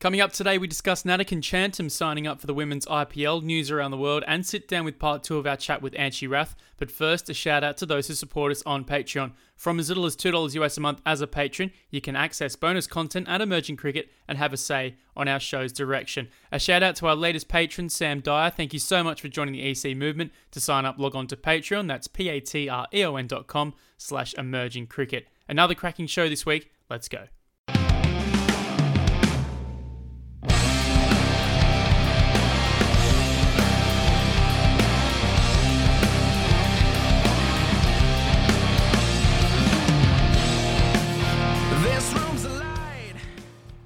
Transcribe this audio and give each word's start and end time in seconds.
Coming 0.00 0.22
up 0.22 0.32
today, 0.32 0.56
we 0.56 0.66
discuss 0.66 1.02
Natthakan 1.02 1.42
Chantham 1.42 1.90
signing 1.90 2.26
up 2.26 2.40
for 2.40 2.46
the 2.46 2.54
women's 2.54 2.86
IPL, 2.86 3.42
news 3.42 3.70
around 3.70 3.90
the 3.90 3.98
world, 3.98 4.24
and 4.26 4.46
sit 4.46 4.66
down 4.66 4.86
with 4.86 4.98
part 4.98 5.22
two 5.22 5.36
of 5.36 5.46
our 5.46 5.58
chat 5.58 5.82
with 5.82 5.92
Anshy 5.92 6.26
Rath. 6.26 6.56
But 6.78 6.90
first, 6.90 7.28
a 7.28 7.34
shout 7.34 7.62
out 7.62 7.76
to 7.76 7.84
those 7.84 8.08
who 8.08 8.14
support 8.14 8.50
us 8.50 8.62
on 8.64 8.86
Patreon. 8.86 9.32
From 9.56 9.78
as 9.78 9.90
little 9.90 10.06
as 10.06 10.16
$2 10.16 10.54
US 10.54 10.78
a 10.78 10.80
month 10.80 11.02
as 11.04 11.20
a 11.20 11.26
patron, 11.26 11.70
you 11.90 12.00
can 12.00 12.16
access 12.16 12.56
bonus 12.56 12.86
content 12.86 13.28
at 13.28 13.42
Emerging 13.42 13.76
Cricket 13.76 14.10
and 14.26 14.38
have 14.38 14.54
a 14.54 14.56
say 14.56 14.94
on 15.14 15.28
our 15.28 15.38
show's 15.38 15.70
direction. 15.70 16.28
A 16.50 16.58
shout 16.58 16.82
out 16.82 16.96
to 16.96 17.06
our 17.06 17.14
latest 17.14 17.48
patron, 17.48 17.90
Sam 17.90 18.20
Dyer. 18.20 18.48
Thank 18.48 18.72
you 18.72 18.78
so 18.78 19.04
much 19.04 19.20
for 19.20 19.28
joining 19.28 19.52
the 19.52 19.68
EC 19.68 19.94
movement. 19.94 20.32
To 20.52 20.60
sign 20.60 20.86
up, 20.86 20.98
log 20.98 21.14
on 21.14 21.26
to 21.26 21.36
Patreon. 21.36 21.88
That's 21.88 22.08
p-a-t-r-e-o-n 22.08 23.26
dot 23.26 23.48
com 23.48 23.74
slash 23.98 24.32
emerging 24.38 24.86
cricket. 24.86 25.28
Another 25.46 25.74
cracking 25.74 26.06
show 26.06 26.26
this 26.26 26.46
week. 26.46 26.70
Let's 26.88 27.06
go. 27.10 27.26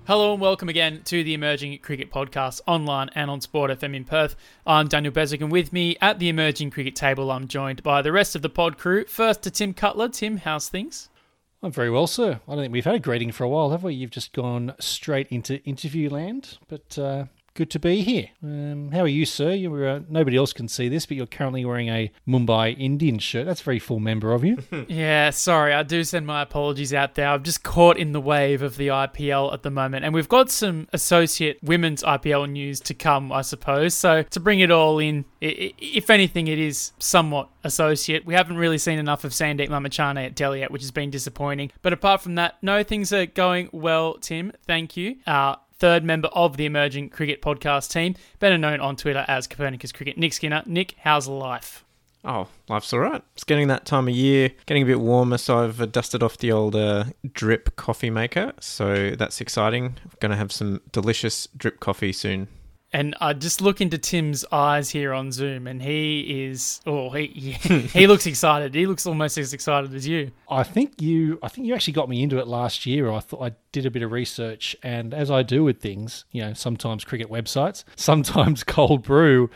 Hello 0.06 0.34
and 0.34 0.40
welcome 0.42 0.68
again 0.68 1.00
to 1.04 1.24
the 1.24 1.32
Emerging 1.32 1.78
Cricket 1.78 2.12
Podcast 2.12 2.60
online 2.66 3.08
and 3.14 3.30
on 3.30 3.40
Sport 3.40 3.70
FM 3.70 3.96
in 3.96 4.04
Perth. 4.04 4.36
I'm 4.66 4.86
Daniel 4.86 5.14
Beswick 5.14 5.40
and 5.40 5.50
with 5.50 5.72
me 5.72 5.96
at 5.98 6.18
the 6.18 6.28
Emerging 6.28 6.72
Cricket 6.72 6.94
table 6.94 7.30
I'm 7.30 7.48
joined 7.48 7.82
by 7.82 8.02
the 8.02 8.12
rest 8.12 8.36
of 8.36 8.42
the 8.42 8.50
pod 8.50 8.76
crew. 8.76 9.06
First 9.06 9.40
to 9.44 9.50
Tim 9.50 9.72
Cutler. 9.72 10.10
Tim, 10.10 10.36
how's 10.36 10.68
things? 10.68 11.08
I'm 11.62 11.72
very 11.72 11.88
well, 11.88 12.06
sir. 12.06 12.38
I 12.46 12.52
don't 12.52 12.64
think 12.64 12.74
we've 12.74 12.84
had 12.84 12.96
a 12.96 12.98
greeting 12.98 13.32
for 13.32 13.44
a 13.44 13.48
while, 13.48 13.70
have 13.70 13.82
we? 13.82 13.94
You've 13.94 14.10
just 14.10 14.34
gone 14.34 14.74
straight 14.78 15.28
into 15.28 15.64
interview 15.64 16.10
land, 16.10 16.58
but 16.68 16.98
uh, 16.98 17.24
good 17.54 17.70
to 17.70 17.78
be 17.78 18.02
here. 18.02 18.30
Um, 18.42 18.90
how 18.90 19.00
are 19.00 19.08
you, 19.08 19.24
sir? 19.24 19.52
You 19.52 19.70
were, 19.70 19.88
uh, 19.88 20.00
nobody 20.08 20.36
else 20.36 20.52
can 20.52 20.66
see 20.66 20.88
this, 20.88 21.06
but 21.06 21.16
you're 21.16 21.26
currently 21.26 21.64
wearing 21.64 21.88
a 21.88 22.10
Mumbai 22.26 22.76
Indian 22.78 23.18
shirt. 23.20 23.46
That's 23.46 23.60
a 23.60 23.64
very 23.64 23.78
full 23.78 24.00
member 24.00 24.32
of 24.32 24.44
you. 24.44 24.58
yeah, 24.88 25.30
sorry, 25.30 25.72
I 25.72 25.84
do 25.84 26.02
send 26.02 26.26
my 26.26 26.42
apologies 26.42 26.92
out 26.92 27.14
there. 27.14 27.28
I'm 27.28 27.44
just 27.44 27.62
caught 27.62 27.96
in 27.96 28.12
the 28.12 28.20
wave 28.20 28.62
of 28.62 28.76
the 28.76 28.88
IPL 28.88 29.52
at 29.52 29.62
the 29.62 29.70
moment, 29.70 30.04
and 30.04 30.12
we've 30.12 30.28
got 30.28 30.50
some 30.50 30.88
associate 30.92 31.58
women's 31.62 32.02
IPL 32.02 32.50
news 32.50 32.80
to 32.80 32.94
come, 32.94 33.30
I 33.30 33.42
suppose. 33.42 33.94
So 33.94 34.22
to 34.22 34.40
bring 34.40 34.60
it 34.60 34.72
all 34.72 34.98
in, 34.98 35.24
if 35.40 36.10
anything, 36.10 36.48
it 36.48 36.58
is 36.58 36.92
somewhat 36.98 37.48
associate. 37.62 38.26
We 38.26 38.34
haven't 38.34 38.56
really 38.56 38.78
seen 38.78 38.98
enough 38.98 39.24
of 39.24 39.30
Sandeep 39.30 39.68
Lamichhane 39.68 40.26
at 40.26 40.34
Delhi 40.34 40.60
yet, 40.60 40.70
which 40.70 40.82
has 40.82 40.90
been 40.90 41.10
disappointing. 41.10 41.70
But 41.82 41.92
apart 41.92 42.20
from 42.20 42.34
that, 42.34 42.56
no, 42.62 42.82
things 42.82 43.12
are 43.12 43.26
going 43.26 43.70
well, 43.72 44.14
Tim. 44.14 44.52
Thank 44.66 44.96
you. 44.96 45.16
Uh, 45.26 45.56
third 45.78 46.04
member 46.04 46.28
of 46.28 46.56
the 46.56 46.66
Emerging 46.66 47.10
Cricket 47.10 47.42
Podcast 47.42 47.90
team, 47.90 48.14
better 48.38 48.58
known 48.58 48.80
on 48.80 48.96
Twitter 48.96 49.24
as 49.28 49.46
Copernicus 49.46 49.92
Cricket, 49.92 50.18
Nick 50.18 50.32
Skinner. 50.32 50.62
Nick, 50.66 50.94
how's 50.98 51.28
life? 51.28 51.84
Oh, 52.24 52.48
life's 52.68 52.92
all 52.92 53.00
right. 53.00 53.22
It's 53.34 53.44
getting 53.44 53.68
that 53.68 53.84
time 53.84 54.08
of 54.08 54.14
year, 54.14 54.50
getting 54.64 54.82
a 54.82 54.86
bit 54.86 55.00
warmer, 55.00 55.36
so 55.36 55.58
I've 55.58 55.92
dusted 55.92 56.22
off 56.22 56.38
the 56.38 56.52
old 56.52 56.74
uh, 56.74 57.04
drip 57.32 57.76
coffee 57.76 58.08
maker. 58.08 58.54
So 58.60 59.10
that's 59.10 59.42
exciting. 59.42 59.96
Going 60.20 60.30
to 60.30 60.36
have 60.36 60.50
some 60.50 60.80
delicious 60.90 61.48
drip 61.54 61.80
coffee 61.80 62.12
soon. 62.12 62.48
And 62.94 63.16
I 63.20 63.32
just 63.32 63.60
look 63.60 63.80
into 63.80 63.98
Tim's 63.98 64.44
eyes 64.52 64.88
here 64.88 65.12
on 65.12 65.32
Zoom, 65.32 65.66
and 65.66 65.82
he 65.82 66.44
is, 66.44 66.80
oh, 66.86 67.10
he 67.10 67.26
he 67.92 68.06
looks 68.06 68.24
excited. 68.24 68.72
He 68.72 68.86
looks 68.86 69.04
almost 69.04 69.36
as 69.36 69.52
excited 69.52 69.92
as 69.94 70.06
you. 70.06 70.30
I 70.48 70.62
think 70.62 71.02
you, 71.02 71.40
I 71.42 71.48
think 71.48 71.66
you 71.66 71.74
actually 71.74 71.94
got 71.94 72.08
me 72.08 72.22
into 72.22 72.38
it 72.38 72.46
last 72.46 72.86
year. 72.86 73.10
I 73.10 73.18
thought 73.18 73.42
I 73.42 73.56
did 73.72 73.84
a 73.84 73.90
bit 73.90 74.04
of 74.04 74.12
research, 74.12 74.76
and 74.80 75.12
as 75.12 75.28
I 75.28 75.42
do 75.42 75.64
with 75.64 75.80
things, 75.80 76.24
you 76.30 76.42
know, 76.42 76.52
sometimes 76.52 77.02
cricket 77.02 77.28
websites, 77.28 77.82
sometimes 77.96 78.62
cold 78.64 79.02
brew, 79.02 79.50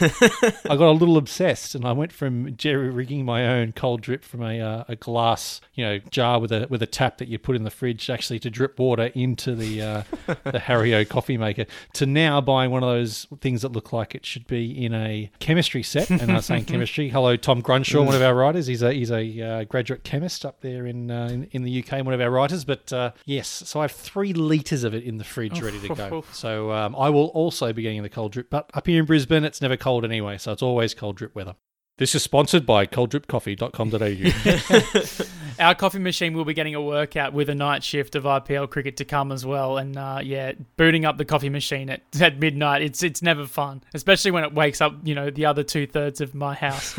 I 0.00 0.76
got 0.76 0.80
a 0.80 0.90
little 0.90 1.16
obsessed, 1.16 1.76
and 1.76 1.84
I 1.84 1.92
went 1.92 2.12
from 2.12 2.56
jerry 2.56 2.90
rigging 2.90 3.24
my 3.24 3.46
own 3.46 3.70
cold 3.70 4.00
drip 4.00 4.24
from 4.24 4.42
a 4.42 4.60
uh, 4.60 4.84
a 4.88 4.96
glass, 4.96 5.60
you 5.74 5.84
know, 5.84 5.98
jar 6.10 6.40
with 6.40 6.50
a 6.50 6.66
with 6.68 6.82
a 6.82 6.88
tap 6.88 7.18
that 7.18 7.28
you 7.28 7.38
put 7.38 7.54
in 7.54 7.62
the 7.62 7.70
fridge, 7.70 8.10
actually 8.10 8.40
to 8.40 8.50
drip 8.50 8.80
water 8.80 9.12
into 9.14 9.54
the 9.54 9.80
uh, 9.80 10.02
the 10.26 10.58
Hario 10.58 11.08
coffee 11.08 11.36
maker, 11.36 11.66
to 11.92 12.04
now 12.04 12.40
buying 12.40 12.72
one 12.72 12.79
of 12.82 12.90
those 12.90 13.26
things 13.40 13.62
that 13.62 13.72
look 13.72 13.92
like 13.92 14.14
it 14.14 14.26
should 14.26 14.46
be 14.46 14.84
in 14.84 14.94
a 14.94 15.30
chemistry 15.38 15.82
set. 15.82 16.10
And 16.10 16.30
I 16.30 16.36
was 16.36 16.46
saying 16.46 16.64
chemistry. 16.66 17.08
Hello, 17.08 17.36
Tom 17.36 17.62
Grunshaw, 17.62 18.04
one 18.04 18.14
of 18.14 18.22
our 18.22 18.34
writers. 18.34 18.66
He's 18.66 18.82
a 18.82 18.92
he's 18.92 19.10
a 19.10 19.40
uh, 19.40 19.64
graduate 19.64 20.04
chemist 20.04 20.44
up 20.44 20.60
there 20.60 20.86
in, 20.86 21.10
uh, 21.10 21.28
in, 21.30 21.44
in 21.52 21.62
the 21.62 21.84
UK, 21.84 22.04
one 22.04 22.14
of 22.14 22.20
our 22.20 22.30
writers. 22.30 22.64
But 22.64 22.92
uh, 22.92 23.12
yes 23.26 23.60
so 23.70 23.80
I 23.80 23.84
have 23.84 23.92
three 23.92 24.32
litres 24.32 24.84
of 24.84 24.94
it 24.94 25.04
in 25.04 25.18
the 25.18 25.24
fridge 25.24 25.60
ready 25.60 25.80
to 25.80 25.94
go. 25.94 26.24
So 26.32 26.72
um, 26.72 26.94
I 26.96 27.10
will 27.10 27.26
also 27.28 27.72
be 27.72 27.82
getting 27.82 28.02
the 28.02 28.08
cold 28.08 28.32
drip. 28.32 28.50
But 28.50 28.70
up 28.74 28.86
here 28.86 29.00
in 29.00 29.06
Brisbane, 29.06 29.44
it's 29.44 29.60
never 29.60 29.76
cold 29.76 30.04
anyway, 30.04 30.38
so 30.38 30.52
it's 30.52 30.62
always 30.62 30.94
cold 30.94 31.16
drip 31.16 31.34
weather. 31.34 31.54
This 32.00 32.14
is 32.14 32.22
sponsored 32.22 32.64
by 32.64 32.86
colddripcoffee.com.au. 32.86 35.26
Our 35.60 35.74
coffee 35.74 35.98
machine 35.98 36.32
will 36.32 36.46
be 36.46 36.54
getting 36.54 36.74
a 36.74 36.80
workout 36.80 37.34
with 37.34 37.50
a 37.50 37.54
night 37.54 37.84
shift 37.84 38.14
of 38.14 38.24
IPL 38.24 38.70
cricket 38.70 38.96
to 38.96 39.04
come 39.04 39.30
as 39.30 39.44
well. 39.44 39.76
And 39.76 39.98
uh, 39.98 40.20
yeah, 40.22 40.52
booting 40.78 41.04
up 41.04 41.18
the 41.18 41.26
coffee 41.26 41.50
machine 41.50 41.90
at, 41.90 42.00
at 42.18 42.38
midnight, 42.38 42.80
it's 42.80 43.02
it's 43.02 43.20
never 43.20 43.46
fun, 43.46 43.82
especially 43.92 44.30
when 44.30 44.44
it 44.44 44.54
wakes 44.54 44.80
up, 44.80 44.94
you 45.04 45.14
know, 45.14 45.28
the 45.28 45.44
other 45.44 45.62
two 45.62 45.86
thirds 45.86 46.22
of 46.22 46.34
my 46.34 46.54
house. 46.54 46.98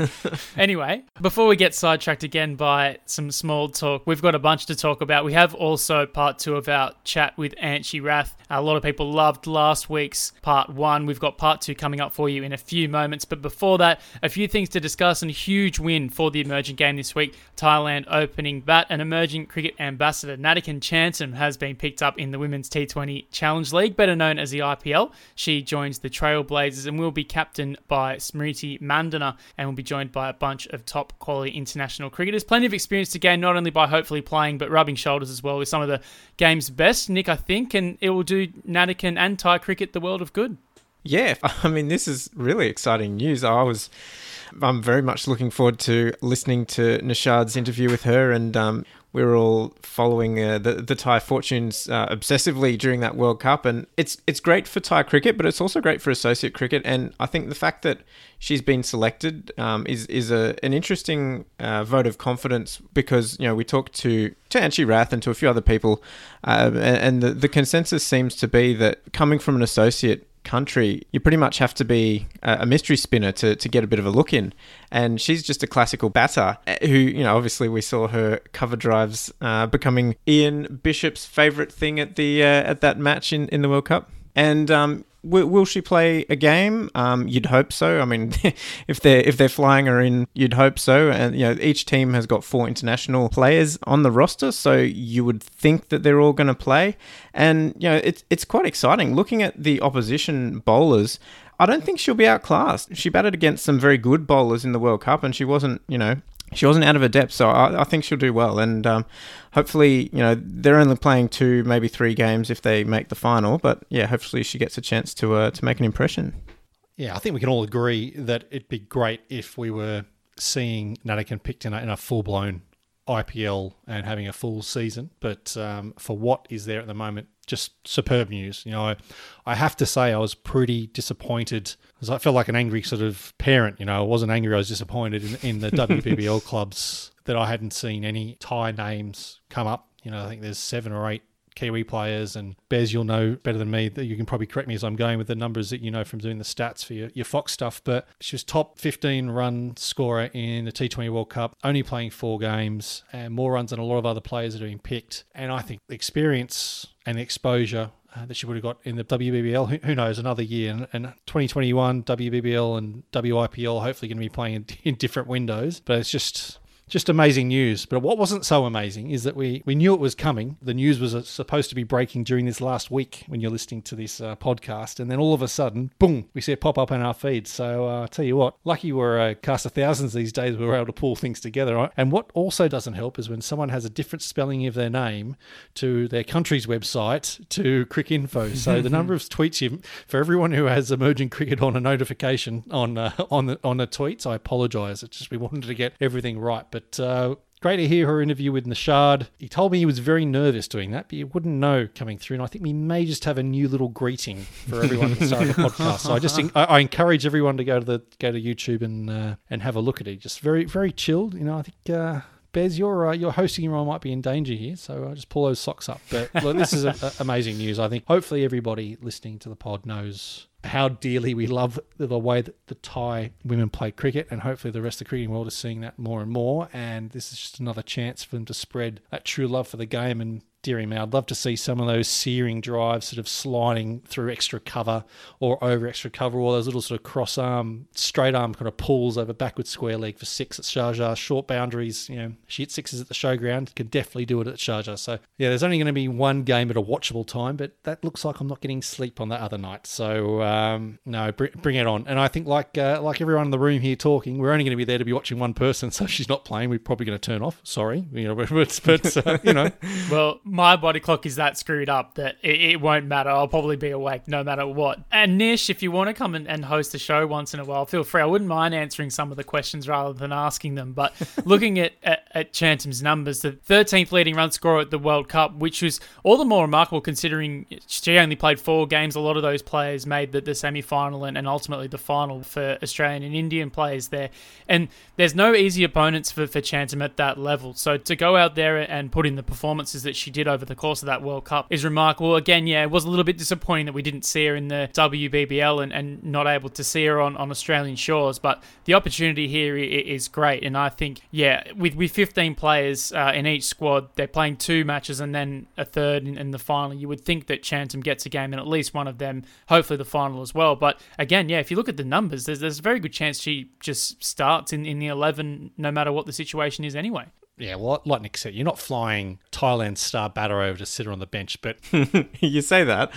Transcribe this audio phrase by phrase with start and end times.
[0.56, 4.76] anyway, before we get sidetracked again by some small talk, we've got a bunch to
[4.76, 5.26] talk about.
[5.26, 8.38] We have also part two of our chat with Anshy Rath.
[8.52, 11.08] A lot of people loved last week's part one.
[11.08, 13.26] We've got part two coming up for you in a few moments.
[13.26, 16.76] But before that, a few things to discuss and a huge win for the emerging
[16.76, 17.38] game this week.
[17.56, 22.40] Thailand opening bat and emerging cricket ambassador Natthakan Chantham has been picked up in the
[22.40, 25.12] Women's T20 Challenge League, better known as the IPL.
[25.36, 30.12] She joins the Trailblazers and will be captained by Smriti Mandhana and will be joined
[30.12, 32.44] by a bunch of top quality international cricketers.
[32.44, 35.58] Plenty of experience to gain, not only by hopefully playing, but rubbing shoulders as well
[35.58, 36.02] with some of the
[36.38, 40.22] game's best, Nick, I think, and it will do Natthakan and Thai cricket the world
[40.22, 40.58] of good.
[41.04, 43.44] Yeah, I mean, this is really exciting news.
[43.44, 43.90] I was
[44.62, 49.22] I'm very much looking forward to listening to Nishad's interview with her, and um, we
[49.22, 53.88] are all following uh, the the Thai fortunes uh, obsessively during that World Cup, and
[53.98, 56.82] it's it's great for Thai cricket, but it's also great for associate cricket.
[56.86, 58.00] And I think the fact that
[58.40, 63.48] she's been selected um, is is a an interesting uh, vote of confidence because you
[63.48, 66.02] know we talked to to Anshy Rath and to a few other people,
[66.46, 71.04] uh, and, and the the consensus seems to be that coming from an associate country,
[71.12, 74.06] you pretty much have to be a mystery spinner to, to get a bit of
[74.06, 74.54] a look in.
[74.92, 78.76] And she's just a classical batter eh, who, you know, obviously we saw her cover
[78.76, 83.62] drives uh, becoming Ian Bishop's favourite thing at the uh, at that match in, in
[83.62, 84.10] the World Cup.
[84.36, 86.90] And um, will, will she play a game?
[86.96, 88.00] Um, you'd hope so.
[88.02, 88.34] I mean,
[88.88, 91.10] if they're if they're flying her in, you'd hope so.
[91.10, 95.26] And you know, each team has got four international players on the roster, so you
[95.26, 96.98] would think that they're all going to play.
[97.34, 101.20] And you know, it's it's quite exciting looking at the opposition bowlers.
[101.60, 102.96] I don't think she'll be outclassed.
[102.96, 105.98] She batted against some very good bowlers in the World Cup, and she wasn't, you
[105.98, 106.16] know,
[106.54, 108.60] she wasn't out of her depth, so I, I think she'll do well.
[108.60, 109.06] And um,
[109.54, 113.58] hopefully, you know, they're only playing two, maybe three games if they make the final.
[113.58, 116.34] But yeah, hopefully she gets a chance to uh, to make an impression.
[116.98, 120.06] Yeah, I think we can all agree that it'd be great if we were
[120.38, 122.62] seeing Natthakan picked in a, in a full blown
[123.12, 127.28] IPL and having a full season, but um, for what is there at the moment,
[127.46, 128.64] just superb news.
[128.66, 128.96] You know, I,
[129.46, 133.02] I have to say I was pretty disappointed because I felt like an angry sort
[133.02, 133.80] of parent.
[133.80, 137.48] You know, I wasn't angry; I was disappointed in, in the WBBL clubs that I
[137.48, 139.90] hadn't seen any Thai names come up.
[140.04, 141.24] You know, I think there's seven or eight
[141.56, 142.36] Kiwi players.
[142.36, 144.96] And Bez, you'll know better than me that you can probably correct me as I'm
[144.96, 147.52] going with the numbers that you know from doing the stats for your, your Fox
[147.52, 147.82] stuff.
[147.84, 152.40] But she was top 15 run scorer in the T20 World Cup, only playing four
[152.40, 155.24] games and more runs than a lot of other players that are being picked.
[155.36, 158.96] And I think the experience and the exposure uh, that she would have got in
[158.96, 159.70] the WBBL.
[159.70, 160.72] Who, who knows, another year.
[160.72, 165.80] And, and, 2021, WBBL and WIPL hopefully going to be playing in, in, different windows.
[165.80, 166.60] But it's just
[166.92, 167.86] just amazing news.
[167.86, 170.58] But what wasn't so amazing is that we, we knew it was coming.
[170.62, 173.82] The news was uh, supposed to be breaking during this last week when you're listening
[173.84, 175.00] to this uh, podcast.
[175.00, 177.48] And then all of a sudden, boom, we see it pop up in our feed.
[177.48, 180.66] So uh, I'll tell you what, lucky we're a cast of thousands these days, we
[180.66, 181.90] were able to pull things together.
[181.96, 185.38] And what also doesn't help is when someone has a different spelling of their name
[185.76, 188.52] to their country's website to Cricinfo.
[188.62, 192.64] So the number of tweets you, for everyone who has emerging cricket on a notification
[192.70, 195.02] on uh, on the on the tweets, I apologise.
[195.02, 198.22] It's just we wanted to get everything right, but but uh, great to hear her
[198.22, 199.28] interview with Nishad.
[199.38, 202.36] He told me he was very nervous doing that, but you wouldn't know coming through.
[202.36, 205.28] And I think we may just have a new little greeting for everyone at the
[205.28, 206.00] start of the podcast.
[206.00, 209.10] So I just I, I, encourage everyone to go to the go to YouTube and
[209.10, 210.20] uh, and have a look at it.
[210.20, 211.36] Just very very chilled.
[211.36, 211.98] You know, I think.
[211.98, 212.22] Uh,
[212.54, 215.46] Bez, your uh, your hosting role might be in danger here, so I'll just pull
[215.46, 216.02] those socks up.
[216.10, 217.80] But look, this is a, a, amazing news.
[217.80, 222.42] I think hopefully everybody listening to the pod knows how dearly we love the way
[222.42, 225.56] that the Thai women play cricket, and hopefully the rest of the cricketing world is
[225.56, 226.70] seeing that more and more.
[226.72, 229.86] And this is just another chance for them to spread that true love for the
[229.86, 233.28] game and dearie me, I'd love to see some of those searing drives sort of
[233.28, 235.04] sliding through extra cover
[235.40, 238.78] or over extra cover, or those little sort of cross arm, straight arm kind of
[238.78, 241.16] pulls over backward square leg for six at Sharjah.
[241.16, 244.56] Short boundaries, you know, she hit sixes at the showground, can definitely do it at
[244.56, 244.98] Sharjah.
[244.98, 248.04] So, yeah, there's only going to be one game at a watchable time, but that
[248.04, 249.88] looks like I'm not getting sleep on that other night.
[249.88, 252.06] So, um, no, bring, bring it on.
[252.08, 254.72] And I think, like uh, like everyone in the room here talking, we're only going
[254.72, 255.92] to be there to be watching one person.
[255.92, 257.60] So, if she's not playing, we're probably going to turn off.
[257.64, 259.72] Sorry, you know, but, but uh, you know.
[260.12, 263.30] well, my body clock is that screwed up that it, it, won't matter.
[263.30, 265.00] I'll probably be awake no matter what.
[265.10, 267.64] And Nish, if you want to come and, and host a show once in a
[267.64, 268.22] while, feel free.
[268.22, 270.92] I wouldn't mind answering some of the questions rather than asking them.
[270.92, 271.14] But
[271.46, 275.56] looking at, at, at Chantham's numbers, the 13th leading run scorer at the World Cup,
[275.56, 279.16] which was all the more remarkable considering she only played four games.
[279.16, 282.44] A lot of those players made the, the semi final and, and ultimately the final
[282.44, 284.30] for Australian and Indian players there.
[284.68, 284.88] And
[285.18, 287.74] there's no easy opponents for, for Chantham at that level.
[287.74, 290.76] So to go out there and put in the performances that she did over the
[290.76, 292.36] course of that World Cup is remarkable.
[292.36, 294.90] Again, yeah, it was a little bit disappointing that we didn't see her in the
[294.94, 299.48] WBBL and, and not able to see her on, on Australian shores, but the opportunity
[299.48, 300.64] here is great.
[300.64, 304.86] And I think, yeah, with, with 15 players uh, in each squad, they're playing two
[304.86, 306.94] matches and then a third in, in the final.
[306.94, 309.98] You would think that Chantham gets a game in at least one of them, hopefully
[309.98, 310.76] the final as well.
[310.76, 313.40] But again, yeah, if you look at the numbers, there's, there's a very good chance
[313.40, 317.26] she just starts in, in the 11 no matter what the situation is anyway
[317.58, 321.12] yeah, well, like Nick said, you're not flying Thailand star batter over to sit her
[321.12, 321.78] on the bench, but
[322.40, 323.12] you say that.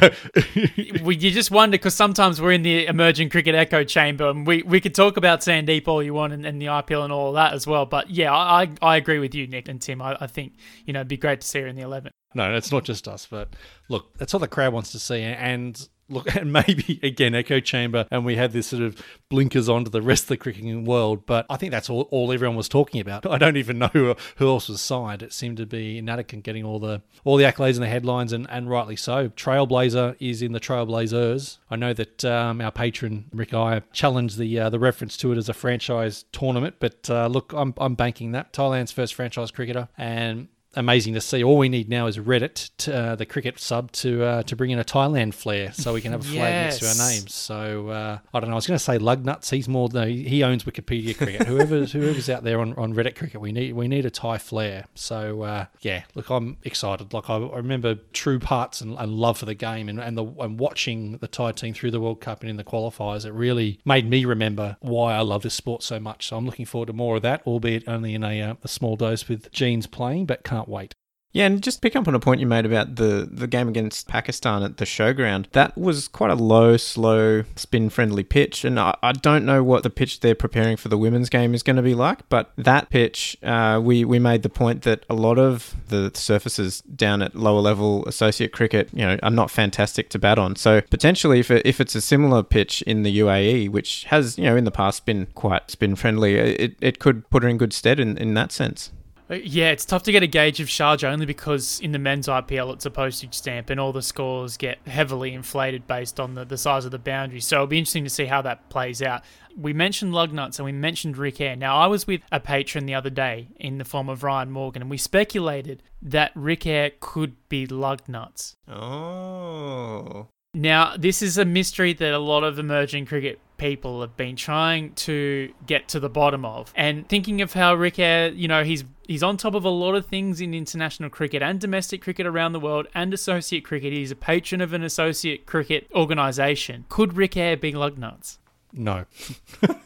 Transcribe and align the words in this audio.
well, 1.02 1.12
you 1.12 1.30
just 1.30 1.50
wonder 1.50 1.76
because 1.76 1.94
sometimes 1.94 2.40
we're 2.40 2.52
in 2.52 2.62
the 2.62 2.86
emerging 2.86 3.28
cricket 3.30 3.54
echo 3.54 3.82
chamber, 3.82 4.28
and 4.28 4.46
we, 4.46 4.62
we 4.62 4.80
could 4.80 4.94
talk 4.94 5.16
about 5.16 5.40
Sandeep 5.40 5.88
all 5.88 6.02
you 6.02 6.14
want 6.14 6.32
and, 6.32 6.46
and 6.46 6.62
the 6.62 6.66
IPL 6.66 7.04
and 7.04 7.12
all 7.12 7.32
that 7.32 7.54
as 7.54 7.66
well. 7.66 7.86
But 7.86 8.10
yeah, 8.10 8.32
I 8.32 8.70
I 8.80 8.96
agree 8.96 9.18
with 9.18 9.34
you, 9.34 9.46
Nick 9.46 9.68
and 9.68 9.80
Tim. 9.80 10.00
I, 10.00 10.16
I 10.20 10.26
think 10.26 10.54
you 10.84 10.92
know 10.92 11.00
it'd 11.00 11.08
be 11.08 11.16
great 11.16 11.40
to 11.40 11.46
see 11.46 11.60
her 11.60 11.66
in 11.66 11.74
the 11.74 11.82
eleven. 11.82 12.12
No, 12.34 12.54
it's 12.54 12.70
not 12.70 12.84
just 12.84 13.08
us, 13.08 13.26
but 13.28 13.54
look, 13.88 14.16
that's 14.18 14.32
what 14.32 14.40
the 14.40 14.48
crowd 14.48 14.72
wants 14.72 14.92
to 14.92 14.98
see, 14.98 15.22
and 15.22 15.88
look, 16.08 16.34
and 16.36 16.52
maybe 16.52 17.00
again 17.02 17.34
echo 17.34 17.60
chamber, 17.60 18.06
and 18.10 18.24
we 18.24 18.36
had 18.36 18.52
this 18.52 18.68
sort 18.68 18.82
of 18.82 19.00
blinkers 19.28 19.68
on 19.68 19.84
to 19.84 19.90
the 19.90 20.02
rest 20.02 20.24
of 20.24 20.28
the 20.28 20.36
cricketing 20.36 20.84
world. 20.84 21.26
But 21.26 21.46
I 21.50 21.56
think 21.56 21.72
that's 21.72 21.90
all, 21.90 22.02
all 22.10 22.32
everyone 22.32 22.56
was 22.56 22.68
talking 22.68 23.00
about. 23.00 23.26
I 23.30 23.38
don't 23.38 23.56
even 23.56 23.78
know 23.78 23.90
who, 23.92 24.14
who 24.36 24.48
else 24.48 24.68
was 24.68 24.80
signed. 24.80 25.22
It 25.22 25.32
seemed 25.32 25.56
to 25.58 25.66
be 25.66 26.00
Natthakan 26.02 26.42
getting 26.42 26.64
all 26.64 26.78
the 26.78 27.02
all 27.24 27.36
the 27.36 27.44
accolades 27.44 27.74
and 27.74 27.82
the 27.82 27.88
headlines, 27.88 28.32
and, 28.32 28.46
and 28.50 28.70
rightly 28.70 28.96
so. 28.96 29.28
Trailblazer 29.30 30.16
is 30.20 30.42
in 30.42 30.52
the 30.52 30.60
Trailblazers. 30.60 31.58
I 31.70 31.76
know 31.76 31.92
that 31.92 32.24
um, 32.24 32.60
our 32.60 32.72
patron 32.72 33.26
Rick 33.32 33.54
Eyre 33.54 33.82
challenged 33.92 34.38
the 34.38 34.58
uh, 34.58 34.70
the 34.70 34.78
reference 34.78 35.16
to 35.18 35.32
it 35.32 35.38
as 35.38 35.48
a 35.48 35.54
franchise 35.54 36.24
tournament, 36.32 36.76
but 36.78 37.08
uh, 37.10 37.26
look, 37.26 37.52
I'm 37.52 37.74
I'm 37.78 37.94
banking 37.94 38.32
that 38.32 38.52
Thailand's 38.52 38.92
first 38.92 39.14
franchise 39.14 39.50
cricketer, 39.50 39.88
and 39.96 40.48
amazing 40.76 41.14
to 41.14 41.20
see. 41.20 41.42
All 41.42 41.58
we 41.58 41.68
need 41.68 41.88
now 41.88 42.06
is 42.06 42.18
Reddit, 42.18 42.70
to, 42.78 42.94
uh, 42.94 43.14
the 43.16 43.26
cricket 43.26 43.58
sub, 43.58 43.92
to 43.92 44.24
uh, 44.24 44.42
to 44.44 44.56
bring 44.56 44.70
in 44.70 44.78
a 44.78 44.84
Thailand 44.84 45.34
flair, 45.34 45.72
so 45.72 45.94
we 45.94 46.00
can 46.00 46.12
have 46.12 46.20
a 46.20 46.24
flag 46.24 46.36
yes. 46.36 46.80
next 46.82 46.96
to 46.96 47.02
our 47.02 47.10
names. 47.10 47.34
So 47.34 47.88
uh, 47.88 48.18
I 48.32 48.40
don't 48.40 48.50
know. 48.50 48.54
I 48.54 48.56
was 48.56 48.66
going 48.66 48.78
to 48.78 48.84
say 48.84 48.98
Lugnuts. 48.98 49.50
He's 49.50 49.68
more. 49.68 49.88
No, 49.92 50.04
he 50.04 50.42
owns 50.42 50.64
Wikipedia 50.64 51.16
cricket. 51.16 51.46
whoever's 51.46 51.92
whoever's 51.92 52.28
out 52.30 52.44
there 52.44 52.60
on, 52.60 52.74
on 52.74 52.94
Reddit 52.94 53.16
cricket, 53.16 53.40
we 53.40 53.52
need 53.52 53.74
we 53.74 53.88
need 53.88 54.06
a 54.06 54.10
Thai 54.10 54.38
flair. 54.38 54.86
So 54.94 55.42
uh, 55.42 55.66
yeah, 55.80 56.04
look, 56.14 56.30
I'm 56.30 56.58
excited. 56.64 57.12
Like 57.12 57.30
I, 57.30 57.36
I 57.36 57.56
remember 57.56 57.96
true 58.12 58.38
parts 58.38 58.80
and, 58.80 58.96
and, 58.98 59.12
love 59.12 59.38
for 59.38 59.46
the 59.46 59.54
game, 59.54 59.88
and 59.88 60.00
and 60.00 60.16
the 60.16 60.24
and 60.24 60.58
watching 60.58 61.18
the 61.18 61.28
Thai 61.28 61.52
team 61.52 61.74
through 61.74 61.90
the 61.90 62.00
World 62.00 62.20
Cup 62.20 62.40
and 62.42 62.50
in 62.50 62.56
the 62.56 62.64
qualifiers. 62.64 63.24
It 63.24 63.32
really 63.32 63.80
made 63.84 64.08
me 64.08 64.24
remember 64.24 64.76
why 64.80 65.14
I 65.14 65.20
love 65.20 65.42
this 65.42 65.54
sport 65.54 65.82
so 65.82 65.98
much. 65.98 66.28
So 66.28 66.36
I'm 66.36 66.46
looking 66.46 66.66
forward 66.66 66.86
to 66.86 66.92
more 66.92 67.16
of 67.16 67.22
that, 67.22 67.42
albeit 67.46 67.88
only 67.88 68.14
in 68.14 68.24
a, 68.24 68.40
uh, 68.42 68.54
a 68.62 68.68
small 68.68 68.96
dose 68.96 69.28
with 69.28 69.50
Jeans 69.52 69.86
playing, 69.86 70.26
but 70.26 70.44
can't 70.44 70.57
can't 70.58 70.68
wait. 70.68 70.94
Yeah, 71.30 71.44
and 71.44 71.62
just 71.62 71.82
pick 71.82 71.94
up 71.94 72.08
on 72.08 72.14
a 72.14 72.18
point 72.18 72.40
you 72.40 72.46
made 72.46 72.64
about 72.64 72.96
the, 72.96 73.28
the 73.30 73.46
game 73.46 73.68
against 73.68 74.08
Pakistan 74.08 74.62
at 74.62 74.78
the 74.78 74.86
showground. 74.86 75.50
That 75.52 75.76
was 75.76 76.08
quite 76.08 76.30
a 76.30 76.34
low, 76.34 76.78
slow, 76.78 77.44
spin 77.54 77.90
friendly 77.90 78.24
pitch. 78.24 78.64
And 78.64 78.80
I, 78.80 78.96
I 79.02 79.12
don't 79.12 79.44
know 79.44 79.62
what 79.62 79.82
the 79.82 79.90
pitch 79.90 80.20
they're 80.20 80.34
preparing 80.34 80.78
for 80.78 80.88
the 80.88 80.96
women's 80.96 81.28
game 81.28 81.54
is 81.54 81.62
going 81.62 81.76
to 81.76 81.82
be 81.82 81.94
like, 81.94 82.26
but 82.30 82.50
that 82.56 82.88
pitch, 82.88 83.36
uh, 83.42 83.78
we, 83.80 84.06
we 84.06 84.18
made 84.18 84.42
the 84.42 84.48
point 84.48 84.82
that 84.82 85.04
a 85.10 85.14
lot 85.14 85.38
of 85.38 85.76
the 85.88 86.10
surfaces 86.14 86.80
down 86.80 87.20
at 87.20 87.34
lower 87.34 87.60
level 87.60 88.06
associate 88.06 88.52
cricket, 88.52 88.88
you 88.94 89.04
know, 89.04 89.18
are 89.22 89.30
not 89.30 89.50
fantastic 89.50 90.08
to 90.08 90.18
bat 90.18 90.38
on. 90.38 90.56
So 90.56 90.80
potentially, 90.80 91.40
if, 91.40 91.50
it, 91.50 91.64
if 91.66 91.78
it's 91.78 91.94
a 91.94 92.00
similar 92.00 92.42
pitch 92.42 92.80
in 92.82 93.02
the 93.02 93.18
UAE, 93.18 93.68
which 93.68 94.04
has, 94.04 94.38
you 94.38 94.44
know, 94.44 94.56
in 94.56 94.64
the 94.64 94.70
past 94.70 95.04
been 95.04 95.26
quite 95.34 95.70
spin 95.70 95.94
friendly, 95.94 96.36
it, 96.36 96.74
it 96.80 96.98
could 96.98 97.28
put 97.28 97.42
her 97.42 97.50
in 97.50 97.58
good 97.58 97.74
stead 97.74 98.00
in, 98.00 98.16
in 98.16 98.32
that 98.32 98.50
sense. 98.50 98.92
Uh, 99.30 99.34
Yeah, 99.34 99.70
it's 99.70 99.84
tough 99.84 100.02
to 100.04 100.12
get 100.12 100.22
a 100.22 100.26
gauge 100.26 100.60
of 100.60 100.68
Sharjah 100.68 101.10
only 101.10 101.26
because 101.26 101.80
in 101.80 101.92
the 101.92 101.98
men's 101.98 102.28
IPL 102.28 102.72
it's 102.74 102.86
a 102.86 102.90
postage 102.90 103.34
stamp 103.34 103.70
and 103.70 103.78
all 103.78 103.92
the 103.92 104.02
scores 104.02 104.56
get 104.56 104.78
heavily 104.86 105.34
inflated 105.34 105.86
based 105.86 106.18
on 106.18 106.34
the, 106.34 106.44
the 106.44 106.56
size 106.56 106.84
of 106.84 106.90
the 106.90 106.98
boundary. 106.98 107.40
So 107.40 107.56
it'll 107.56 107.66
be 107.66 107.78
interesting 107.78 108.04
to 108.04 108.10
see 108.10 108.26
how 108.26 108.42
that 108.42 108.68
plays 108.70 109.02
out. 109.02 109.22
We 109.56 109.72
mentioned 109.72 110.12
Lugnuts 110.12 110.58
and 110.58 110.66
we 110.66 110.72
mentioned 110.72 111.16
Rick 111.16 111.40
Eyre. 111.40 111.56
Now, 111.56 111.76
I 111.76 111.88
was 111.88 112.06
with 112.06 112.22
a 112.30 112.40
patron 112.40 112.86
the 112.86 112.94
other 112.94 113.10
day 113.10 113.48
in 113.56 113.78
the 113.78 113.84
form 113.84 114.08
of 114.08 114.22
Ryan 114.22 114.50
Morgan 114.50 114.82
and 114.82 114.90
we 114.90 114.98
speculated 114.98 115.82
that 116.00 116.32
Rick 116.34 116.66
Eyre 116.66 116.92
could 117.00 117.36
be 117.48 117.66
Lugnuts. 117.66 118.54
Oh. 118.68 120.28
Now, 120.54 120.96
this 120.96 121.22
is 121.22 121.36
a 121.36 121.44
mystery 121.44 121.92
that 121.92 122.12
a 122.14 122.18
lot 122.18 122.44
of 122.44 122.58
emerging 122.58 123.06
cricket 123.06 123.40
people 123.58 124.00
have 124.00 124.16
been 124.16 124.36
trying 124.36 124.94
to 124.94 125.52
get 125.66 125.88
to 125.88 126.00
the 126.00 126.08
bottom 126.08 126.44
of. 126.44 126.72
And 126.74 127.08
thinking 127.08 127.42
of 127.42 127.52
how 127.52 127.74
Rick 127.74 127.98
Eyre, 127.98 128.28
you 128.28 128.48
know, 128.48 128.64
he's 128.64 128.84
he's 129.06 129.22
on 129.22 129.36
top 129.36 129.54
of 129.54 129.64
a 129.64 129.70
lot 129.70 129.94
of 129.94 130.06
things 130.06 130.40
in 130.40 130.54
international 130.54 131.10
cricket 131.10 131.42
and 131.42 131.60
domestic 131.60 132.00
cricket 132.00 132.26
around 132.26 132.52
the 132.52 132.60
world 132.60 132.86
and 132.94 133.12
associate 133.12 133.64
cricket. 133.64 133.92
He's 133.92 134.10
a 134.10 134.16
patron 134.16 134.60
of 134.60 134.72
an 134.72 134.82
associate 134.82 135.44
cricket 135.44 135.88
organisation. 135.94 136.86
Could 136.88 137.14
Rick 137.14 137.36
Eyre 137.36 137.56
be 137.56 137.72
Lugnuts? 137.72 138.38
No. 138.72 139.06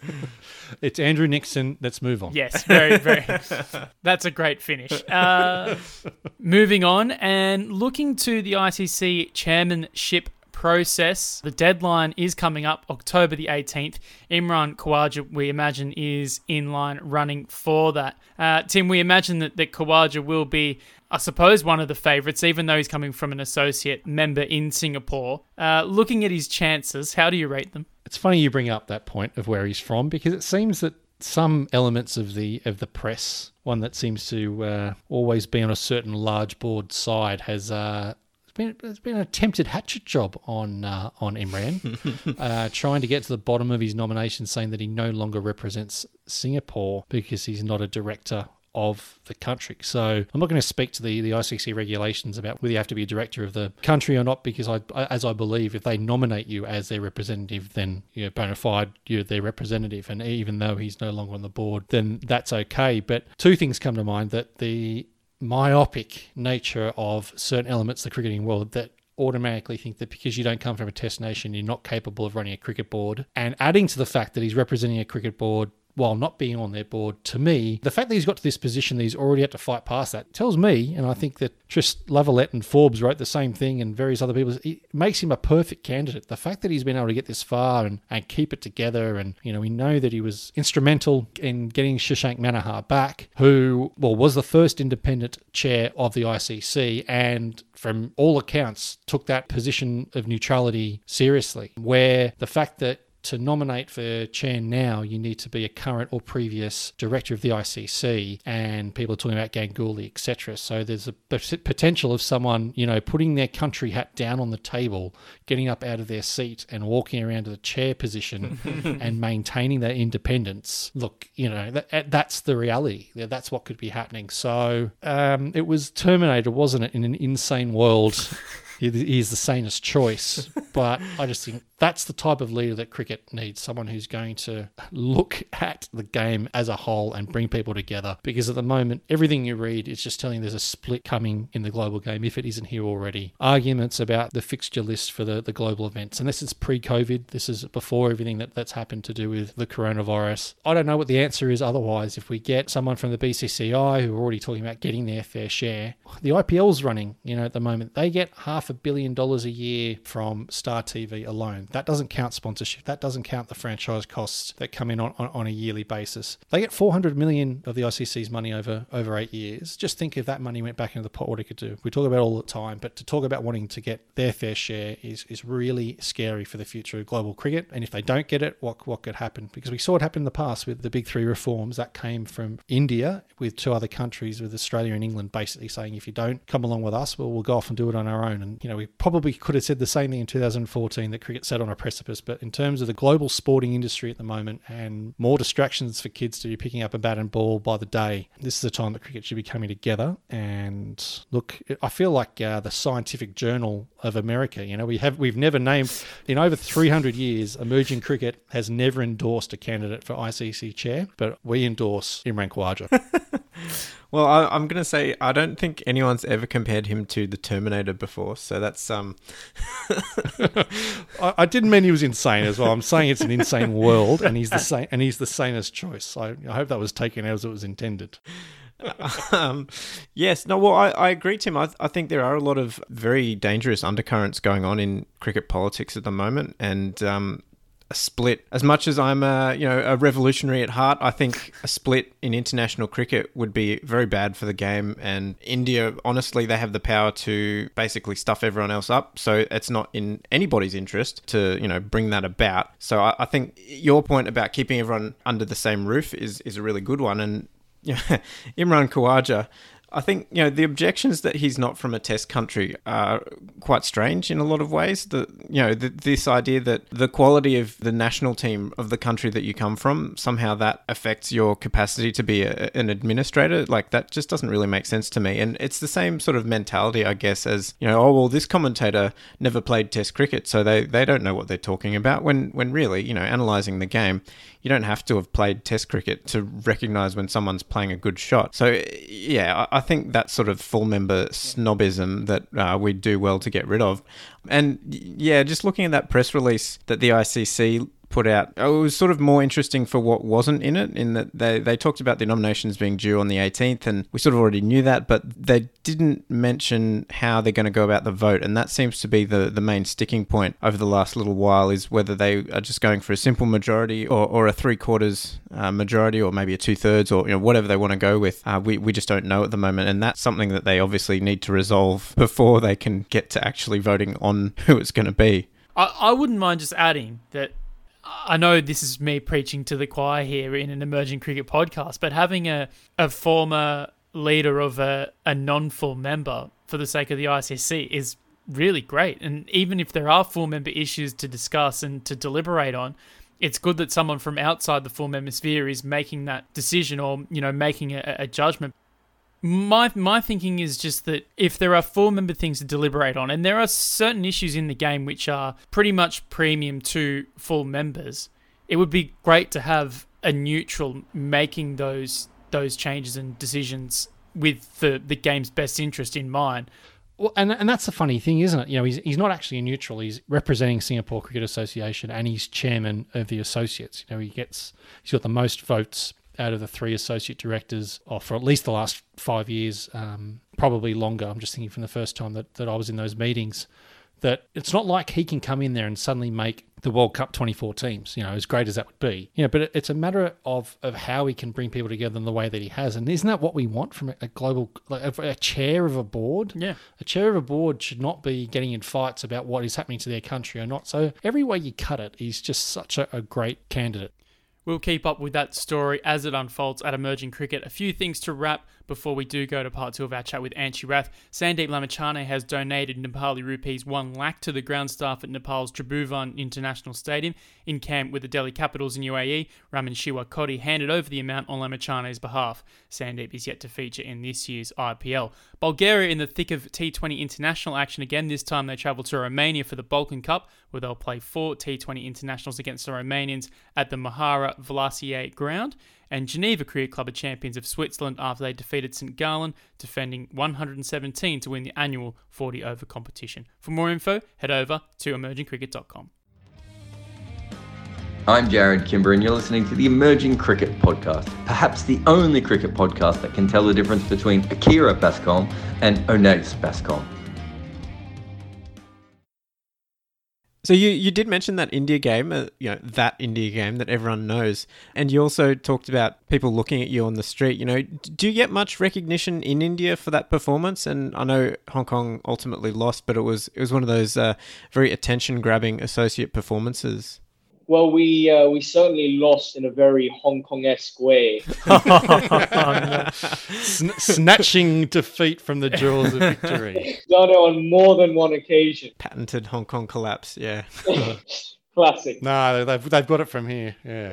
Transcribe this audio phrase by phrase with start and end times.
[0.83, 1.79] it's Andrew Nixon.
[1.81, 2.35] Let's move on.
[2.35, 3.25] Yes, very, very.
[4.02, 4.93] That's a great finish.
[5.09, 5.76] Uh,
[6.38, 10.31] moving on and looking to the ICC chairmanship
[10.62, 11.40] process.
[11.40, 13.97] The deadline is coming up October the 18th.
[14.31, 18.16] Imran Khwaja, we imagine, is in line running for that.
[18.38, 20.78] Uh, Tim, we imagine that, that Khwaja will be,
[21.11, 24.71] I suppose, one of the favourites, even though he's coming from an associate member in
[24.71, 25.42] Singapore.
[25.59, 27.87] Uh, looking at his chances, how do you rate them?
[28.07, 30.95] It's funny you bring up that point of where he's from because it seems that
[31.19, 35.73] some elements of the of the press, one that seems to uh, always be on
[35.73, 38.14] a certain large board side, has uh,
[38.55, 43.23] been it's been an attempted hatchet job on uh, on Imran, uh, trying to get
[43.25, 47.63] to the bottom of his nomination, saying that he no longer represents Singapore because he's
[47.63, 49.77] not a director of the country.
[49.83, 52.87] So I'm not going to speak to the, the ICC regulations about whether you have
[52.89, 55.83] to be a director of the country or not, because I, as I believe, if
[55.83, 60.09] they nominate you as their representative, then you're bona fide, you're their representative.
[60.09, 63.01] And even though he's no longer on the board, then that's okay.
[63.01, 65.07] But two things come to mind that the
[65.43, 70.45] myopic nature of certain elements of the cricketing world that automatically think that because you
[70.45, 73.27] don't come from a test nation, you're not capable of running a cricket board.
[73.37, 76.73] And adding to the fact that he's representing a cricket board while not being on
[76.73, 79.43] their board, to me, the fact that he's got to this position that he's already
[79.43, 83.03] had to fight past that tells me, and I think that Trist Lavalette and Forbes
[83.03, 86.29] wrote the same thing, and various other people, it makes him a perfect candidate.
[86.29, 89.17] The fact that he's been able to get this far and, and keep it together,
[89.17, 93.93] and you know, we know that he was instrumental in getting Shashank Manohar back, who
[93.99, 99.49] well was the first independent chair of the ICC, and from all accounts took that
[99.49, 101.73] position of neutrality seriously.
[101.77, 106.09] Where the fact that to nominate for chair now, you need to be a current
[106.12, 110.57] or previous director of the ICC, and people are talking about Ganguly, etc.
[110.57, 114.57] So there's a potential of someone, you know, putting their country hat down on the
[114.57, 115.14] table,
[115.47, 118.59] getting up out of their seat, and walking around to the chair position
[119.00, 120.91] and maintaining their independence.
[120.95, 123.11] Look, you know, that, that's the reality.
[123.14, 124.31] That's what could be happening.
[124.31, 128.29] So um, it was Terminator, wasn't it, in an insane world.
[128.91, 130.49] he is the sanest choice.
[130.73, 134.37] But I just think that's the type of leader that cricket needs someone who's going
[134.37, 138.17] to look at the game as a whole and bring people together.
[138.23, 141.62] Because at the moment, everything you read is just telling there's a split coming in
[141.62, 143.35] the global game, if it isn't here already.
[143.41, 146.21] Arguments about the fixture list for the, the global events.
[146.21, 149.57] And this is pre COVID, this is before everything that, that's happened to do with
[149.57, 150.55] the coronavirus.
[150.65, 152.17] I don't know what the answer is otherwise.
[152.17, 155.49] If we get someone from the BCCI who are already talking about getting their fair
[155.49, 159.45] share, the IPL's running, you know, at the moment, they get half a billion dollars
[159.45, 161.67] a year from Star TV alone.
[161.73, 162.85] That doesn't count sponsorship.
[162.85, 166.38] That doesn't count the franchise costs that come in on, on, on, a yearly basis.
[166.50, 169.76] They get 400 million of the ICC's money over over eight years.
[169.76, 171.76] Just think if that money went back into the pot, what it could do.
[171.83, 174.55] We talk about all the time, but to talk about wanting to get their fair
[174.55, 177.69] share is is really scary for the future of global cricket.
[177.73, 179.50] And if they don't get it, what what could happen?
[179.52, 182.25] Because we saw it happen in the past with the big three reforms that came
[182.25, 186.47] from India with two other countries, with Australia and England, basically saying if you don't
[186.47, 188.43] come along with us, well, we'll go off and do it on our own.
[188.43, 191.45] And you know, we probably could have said the same thing in 2014 that cricket
[191.45, 192.21] sat on a precipice.
[192.21, 196.09] But in terms of the global sporting industry at the moment and more distractions for
[196.09, 198.71] kids to be picking up a bat and ball by the day, this is the
[198.71, 200.16] time that cricket should be coming together.
[200.28, 204.64] And look, I feel like uh, the Scientific Journal of America.
[204.64, 209.02] You know, we have we've never named in over 300 years, emerging cricket has never
[209.02, 213.40] endorsed a candidate for ICC chair, but we endorse Imran Khwaja.
[214.11, 217.39] Well, I, am going to say I don't think anyone's ever compared him to the
[217.39, 219.17] Terminator before, so that's um.
[219.89, 222.73] I, I, didn't mean he was insane as well.
[222.73, 226.15] I'm saying it's an insane world, and he's the same, and he's the sanest choice.
[226.15, 228.19] I, I hope that was taken as it was intended.
[229.33, 229.69] um,
[230.13, 231.57] yes, no, well, I, I agree, Tim.
[231.57, 235.49] I, I think there are a lot of very dangerous undercurrents going on in cricket
[235.49, 237.43] politics at the moment, and um,
[237.93, 238.47] a split.
[238.51, 242.15] As much as I'm a you know a revolutionary at heart, I think a split
[242.23, 244.97] in international cricket would be very bad for the game.
[244.99, 249.19] And India, honestly, they have the power to basically stuff everyone else up.
[249.19, 252.71] So it's not in anybody's interest to you know bring that about.
[252.79, 256.57] So I, I think your point about keeping everyone under the same roof is is
[256.57, 257.21] a really good one.
[257.21, 257.49] And
[257.85, 259.49] Imran Khwaja
[259.95, 263.23] I think you know the objections that he's not from a test country are
[263.61, 265.07] quite strange in a lot of ways.
[265.07, 268.97] The you know the, this idea that the quality of the national team of the
[268.97, 273.67] country that you come from somehow that affects your capacity to be a, an administrator,
[273.67, 275.39] like that just doesn't really make sense to me.
[275.39, 278.47] And it's the same sort of mentality, I guess, as you know, oh well, this
[278.47, 282.23] commentator never played Test cricket, so they they don't know what they're talking about.
[282.23, 284.23] When when really, you know, analyzing the game,
[284.62, 288.19] you don't have to have played Test cricket to recognise when someone's playing a good
[288.19, 288.54] shot.
[288.54, 293.40] So yeah, I, think that sort of full member snobism that uh, we do well
[293.40, 294.02] to get rid of.
[294.49, 298.52] And yeah, just looking at that press release that the ICC put out.
[298.57, 301.76] It was sort of more interesting for what wasn't in it, in that they, they
[301.76, 304.83] talked about the nominations being due on the 18th, and we sort of already knew
[304.83, 308.42] that, but they didn't mention how they're going to go about the vote.
[308.42, 311.71] And that seems to be the, the main sticking point over the last little while
[311.71, 315.40] is whether they are just going for a simple majority or, or a three quarters
[315.50, 318.19] uh, majority or maybe a two thirds or you know, whatever they want to go
[318.19, 318.42] with.
[318.47, 319.88] Uh, we, we just don't know at the moment.
[319.88, 323.78] And that's something that they obviously need to resolve before they can get to actually
[323.78, 325.49] voting on who it's going to be.
[325.75, 327.52] I, I wouldn't mind just adding that
[328.05, 332.01] I know this is me preaching to the choir here in an emerging cricket podcast,
[332.01, 332.69] but having a,
[332.99, 337.89] a former leader of a, a non full member for the sake of the ICC
[337.91, 338.17] is
[338.49, 339.21] really great.
[339.21, 342.97] And even if there are full member issues to discuss and to deliberate on,
[343.41, 347.25] it's good that someone from outside the full member sphere is making that decision or,
[347.31, 348.75] you know, making a, a judgment
[349.43, 353.31] my my thinking is just that if there are four member things to deliberate on,
[353.31, 357.65] and there are certain issues in the game which are pretty much premium to full
[357.65, 358.31] members,
[358.69, 364.79] it would be great to have a neutral making those those changes and decisions with
[364.79, 366.71] the the game's best interest in mind.
[367.19, 368.69] Well, and and that's the funny thing, isn't it?
[368.69, 369.99] You know, he's he's not actually a neutral.
[369.99, 374.05] He's representing Singapore Cricket Association, and he's chairman of the associates.
[374.09, 374.73] You know, he gets
[375.03, 378.65] he's got the most votes out of the three associate directors, or for at least
[378.65, 381.27] the last five years, um, probably longer.
[381.27, 383.67] I'm just thinking from the first time that, that I was in those meetings,
[384.21, 387.33] that it's not like he can come in there and suddenly make the World Cup
[387.33, 389.31] 24 teams, you know, as great as that would be.
[389.35, 392.25] You know, but it's a matter of, of how he can bring people together in
[392.25, 392.97] the way that he has.
[392.97, 396.03] And isn't that what we want from a global, like a, a chair of a
[396.03, 396.55] board?
[396.57, 396.75] Yeah.
[397.01, 399.99] A chair of a board should not be getting in fights about what is happening
[400.01, 400.88] to their country or not.
[400.88, 404.12] So every way you cut it, he's just such a, a great candidate.
[404.64, 407.64] We'll keep up with that story as it unfolds at Emerging Cricket.
[407.64, 410.42] A few things to wrap before we do go to part two of our chat
[410.42, 415.25] with Anshy Rath, Sandeep Lamichhane has donated Nepali rupees 1 lakh to the ground staff
[415.25, 417.35] at Nepal's Tribhuvan International Stadium
[417.66, 419.49] in camp with the Delhi Capitals in UAE.
[419.71, 422.64] Raman Shiwa Kodi handed over the amount on Lamichhane's behalf.
[422.90, 425.33] Sandeep is yet to feature in this year's IPL.
[425.61, 428.29] Bulgaria in the thick of T20 international action again.
[428.29, 432.05] This time they travel to Romania for the Balkan Cup, where they'll play four T20
[432.05, 435.77] internationals against the Romanians at the Moara Vlasiei ground
[436.12, 441.40] and Geneva Cricket Club are champions of Switzerland after they defeated St Gallen, defending 117
[441.40, 443.46] to win the annual 40 over competition.
[443.61, 446.11] For more info, head over to emergingcricket.com.
[448.29, 452.75] I'm Jarrod Kimber, and you're listening to the Emerging Cricket Podcast, perhaps the only cricket
[452.75, 455.48] podcast that can tell the difference between Akira Bascom
[455.81, 457.05] and Oneus Bascom.
[460.64, 463.88] So you, you did mention that India game, uh, you know, that India game that
[463.88, 464.68] everyone knows.
[464.94, 467.59] And you also talked about people looking at you on the street.
[467.59, 470.87] You know, do you get much recognition in India for that performance?
[470.87, 474.16] And I know Hong Kong ultimately lost, but it was it was one of those
[474.16, 474.35] uh,
[474.70, 477.18] very attention grabbing associate performances.
[477.66, 481.40] Well, we uh, we certainly lost in a very Hong Kong esque way.
[483.12, 486.98] Sn- snatching defeat from the jaws of victory.
[487.09, 488.90] Done it on more than one occasion.
[488.98, 490.64] Patented Hong Kong collapse, yeah.
[491.75, 492.22] Classic.
[492.22, 494.12] No, they've, they've got it from here, yeah.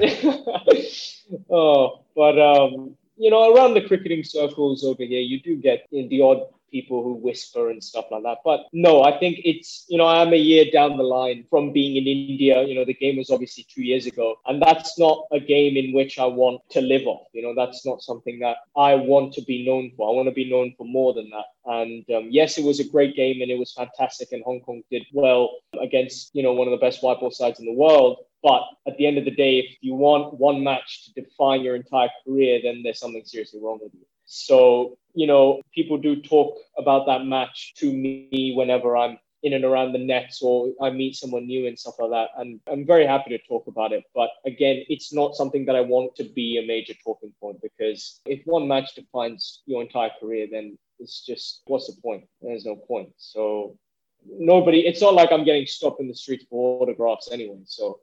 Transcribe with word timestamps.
oh, 1.49 2.01
but 2.15 2.39
um, 2.39 2.95
you 3.17 3.29
know, 3.29 3.53
around 3.53 3.73
the 3.73 3.81
cricketing 3.81 4.23
circles 4.23 4.83
over 4.83 5.03
here, 5.03 5.19
you 5.19 5.41
do 5.41 5.57
get 5.57 5.85
in 5.91 6.07
the 6.07 6.21
odd 6.21 6.43
people 6.71 7.03
who 7.03 7.13
whisper 7.13 7.69
and 7.69 7.83
stuff 7.83 8.05
like 8.11 8.23
that. 8.23 8.39
But 8.43 8.67
no, 8.73 9.03
I 9.03 9.17
think 9.17 9.39
it's, 9.43 9.85
you 9.87 9.97
know, 9.97 10.07
I'm 10.07 10.33
a 10.33 10.37
year 10.37 10.65
down 10.71 10.97
the 10.97 11.03
line 11.03 11.45
from 11.49 11.71
being 11.71 11.95
in 11.95 12.05
India. 12.07 12.63
You 12.63 12.75
know, 12.75 12.85
the 12.85 12.93
game 12.93 13.17
was 13.17 13.29
obviously 13.29 13.65
two 13.69 13.83
years 13.83 14.05
ago. 14.05 14.35
And 14.45 14.61
that's 14.61 14.97
not 14.97 15.25
a 15.31 15.39
game 15.39 15.77
in 15.77 15.93
which 15.93 16.19
I 16.19 16.25
want 16.25 16.61
to 16.71 16.81
live 16.81 17.07
off. 17.07 17.27
You 17.33 17.43
know, 17.43 17.53
that's 17.55 17.85
not 17.85 18.01
something 18.01 18.39
that 18.39 18.57
I 18.75 18.95
want 18.95 19.33
to 19.33 19.41
be 19.43 19.65
known 19.65 19.91
for. 19.95 20.09
I 20.09 20.15
want 20.15 20.27
to 20.27 20.33
be 20.33 20.49
known 20.49 20.73
for 20.77 20.85
more 20.85 21.13
than 21.13 21.29
that. 21.29 21.45
And 21.65 22.05
um, 22.11 22.27
yes, 22.31 22.57
it 22.57 22.63
was 22.63 22.79
a 22.79 22.87
great 22.87 23.15
game 23.15 23.41
and 23.41 23.51
it 23.51 23.59
was 23.59 23.73
fantastic. 23.73 24.31
And 24.31 24.43
Hong 24.43 24.61
Kong 24.61 24.81
did 24.89 25.05
well 25.13 25.57
against, 25.79 26.31
you 26.33 26.43
know, 26.43 26.53
one 26.53 26.67
of 26.67 26.71
the 26.71 26.85
best 26.85 27.03
white 27.03 27.19
ball 27.19 27.31
sides 27.31 27.59
in 27.59 27.65
the 27.65 27.73
world. 27.73 28.17
But 28.41 28.63
at 28.87 28.97
the 28.97 29.05
end 29.05 29.17
of 29.17 29.25
the 29.25 29.35
day, 29.35 29.59
if 29.59 29.77
you 29.81 29.95
want 29.95 30.39
one 30.39 30.63
match 30.63 31.05
to 31.05 31.21
define 31.21 31.61
your 31.61 31.75
entire 31.75 32.09
career, 32.25 32.59
then 32.63 32.83
there's 32.83 32.99
something 32.99 33.25
seriously 33.25 33.59
wrong 33.61 33.79
with 33.81 33.93
you. 33.93 34.05
So, 34.25 34.97
you 35.19 35.27
know, 35.27 35.61
people 35.75 35.97
do 35.97 36.21
talk 36.21 36.57
about 36.77 37.05
that 37.07 37.25
match 37.25 37.73
to 37.75 37.91
me 37.91 38.53
whenever 38.55 38.95
I'm 38.95 39.17
in 39.43 39.51
and 39.51 39.65
around 39.65 39.91
the 39.91 39.99
nets 39.99 40.41
or 40.41 40.69
I 40.81 40.91
meet 40.91 41.17
someone 41.17 41.45
new 41.45 41.67
and 41.67 41.77
stuff 41.77 41.95
like 41.99 42.11
that. 42.11 42.29
And 42.37 42.61
I'm 42.71 42.85
very 42.85 43.05
happy 43.05 43.31
to 43.31 43.37
talk 43.45 43.67
about 43.67 43.91
it. 43.91 44.05
But 44.15 44.29
again, 44.45 44.85
it's 44.87 45.11
not 45.11 45.35
something 45.35 45.65
that 45.65 45.75
I 45.75 45.81
want 45.81 46.15
to 46.15 46.23
be 46.23 46.57
a 46.57 46.65
major 46.65 46.93
talking 47.03 47.33
point 47.41 47.57
because 47.61 48.21
if 48.25 48.39
one 48.45 48.65
match 48.65 48.95
defines 48.95 49.61
your 49.65 49.81
entire 49.81 50.11
career, 50.21 50.47
then 50.49 50.77
it's 50.99 51.25
just 51.25 51.63
what's 51.65 51.87
the 51.87 52.01
point? 52.01 52.23
There's 52.41 52.63
no 52.63 52.77
point. 52.77 53.09
So 53.17 53.77
nobody, 54.25 54.87
it's 54.87 55.01
not 55.01 55.15
like 55.15 55.33
I'm 55.33 55.43
getting 55.43 55.65
stopped 55.65 55.99
in 55.99 56.07
the 56.07 56.15
streets 56.15 56.45
for 56.49 56.81
autographs 56.81 57.29
anyway. 57.29 57.59
So 57.65 57.99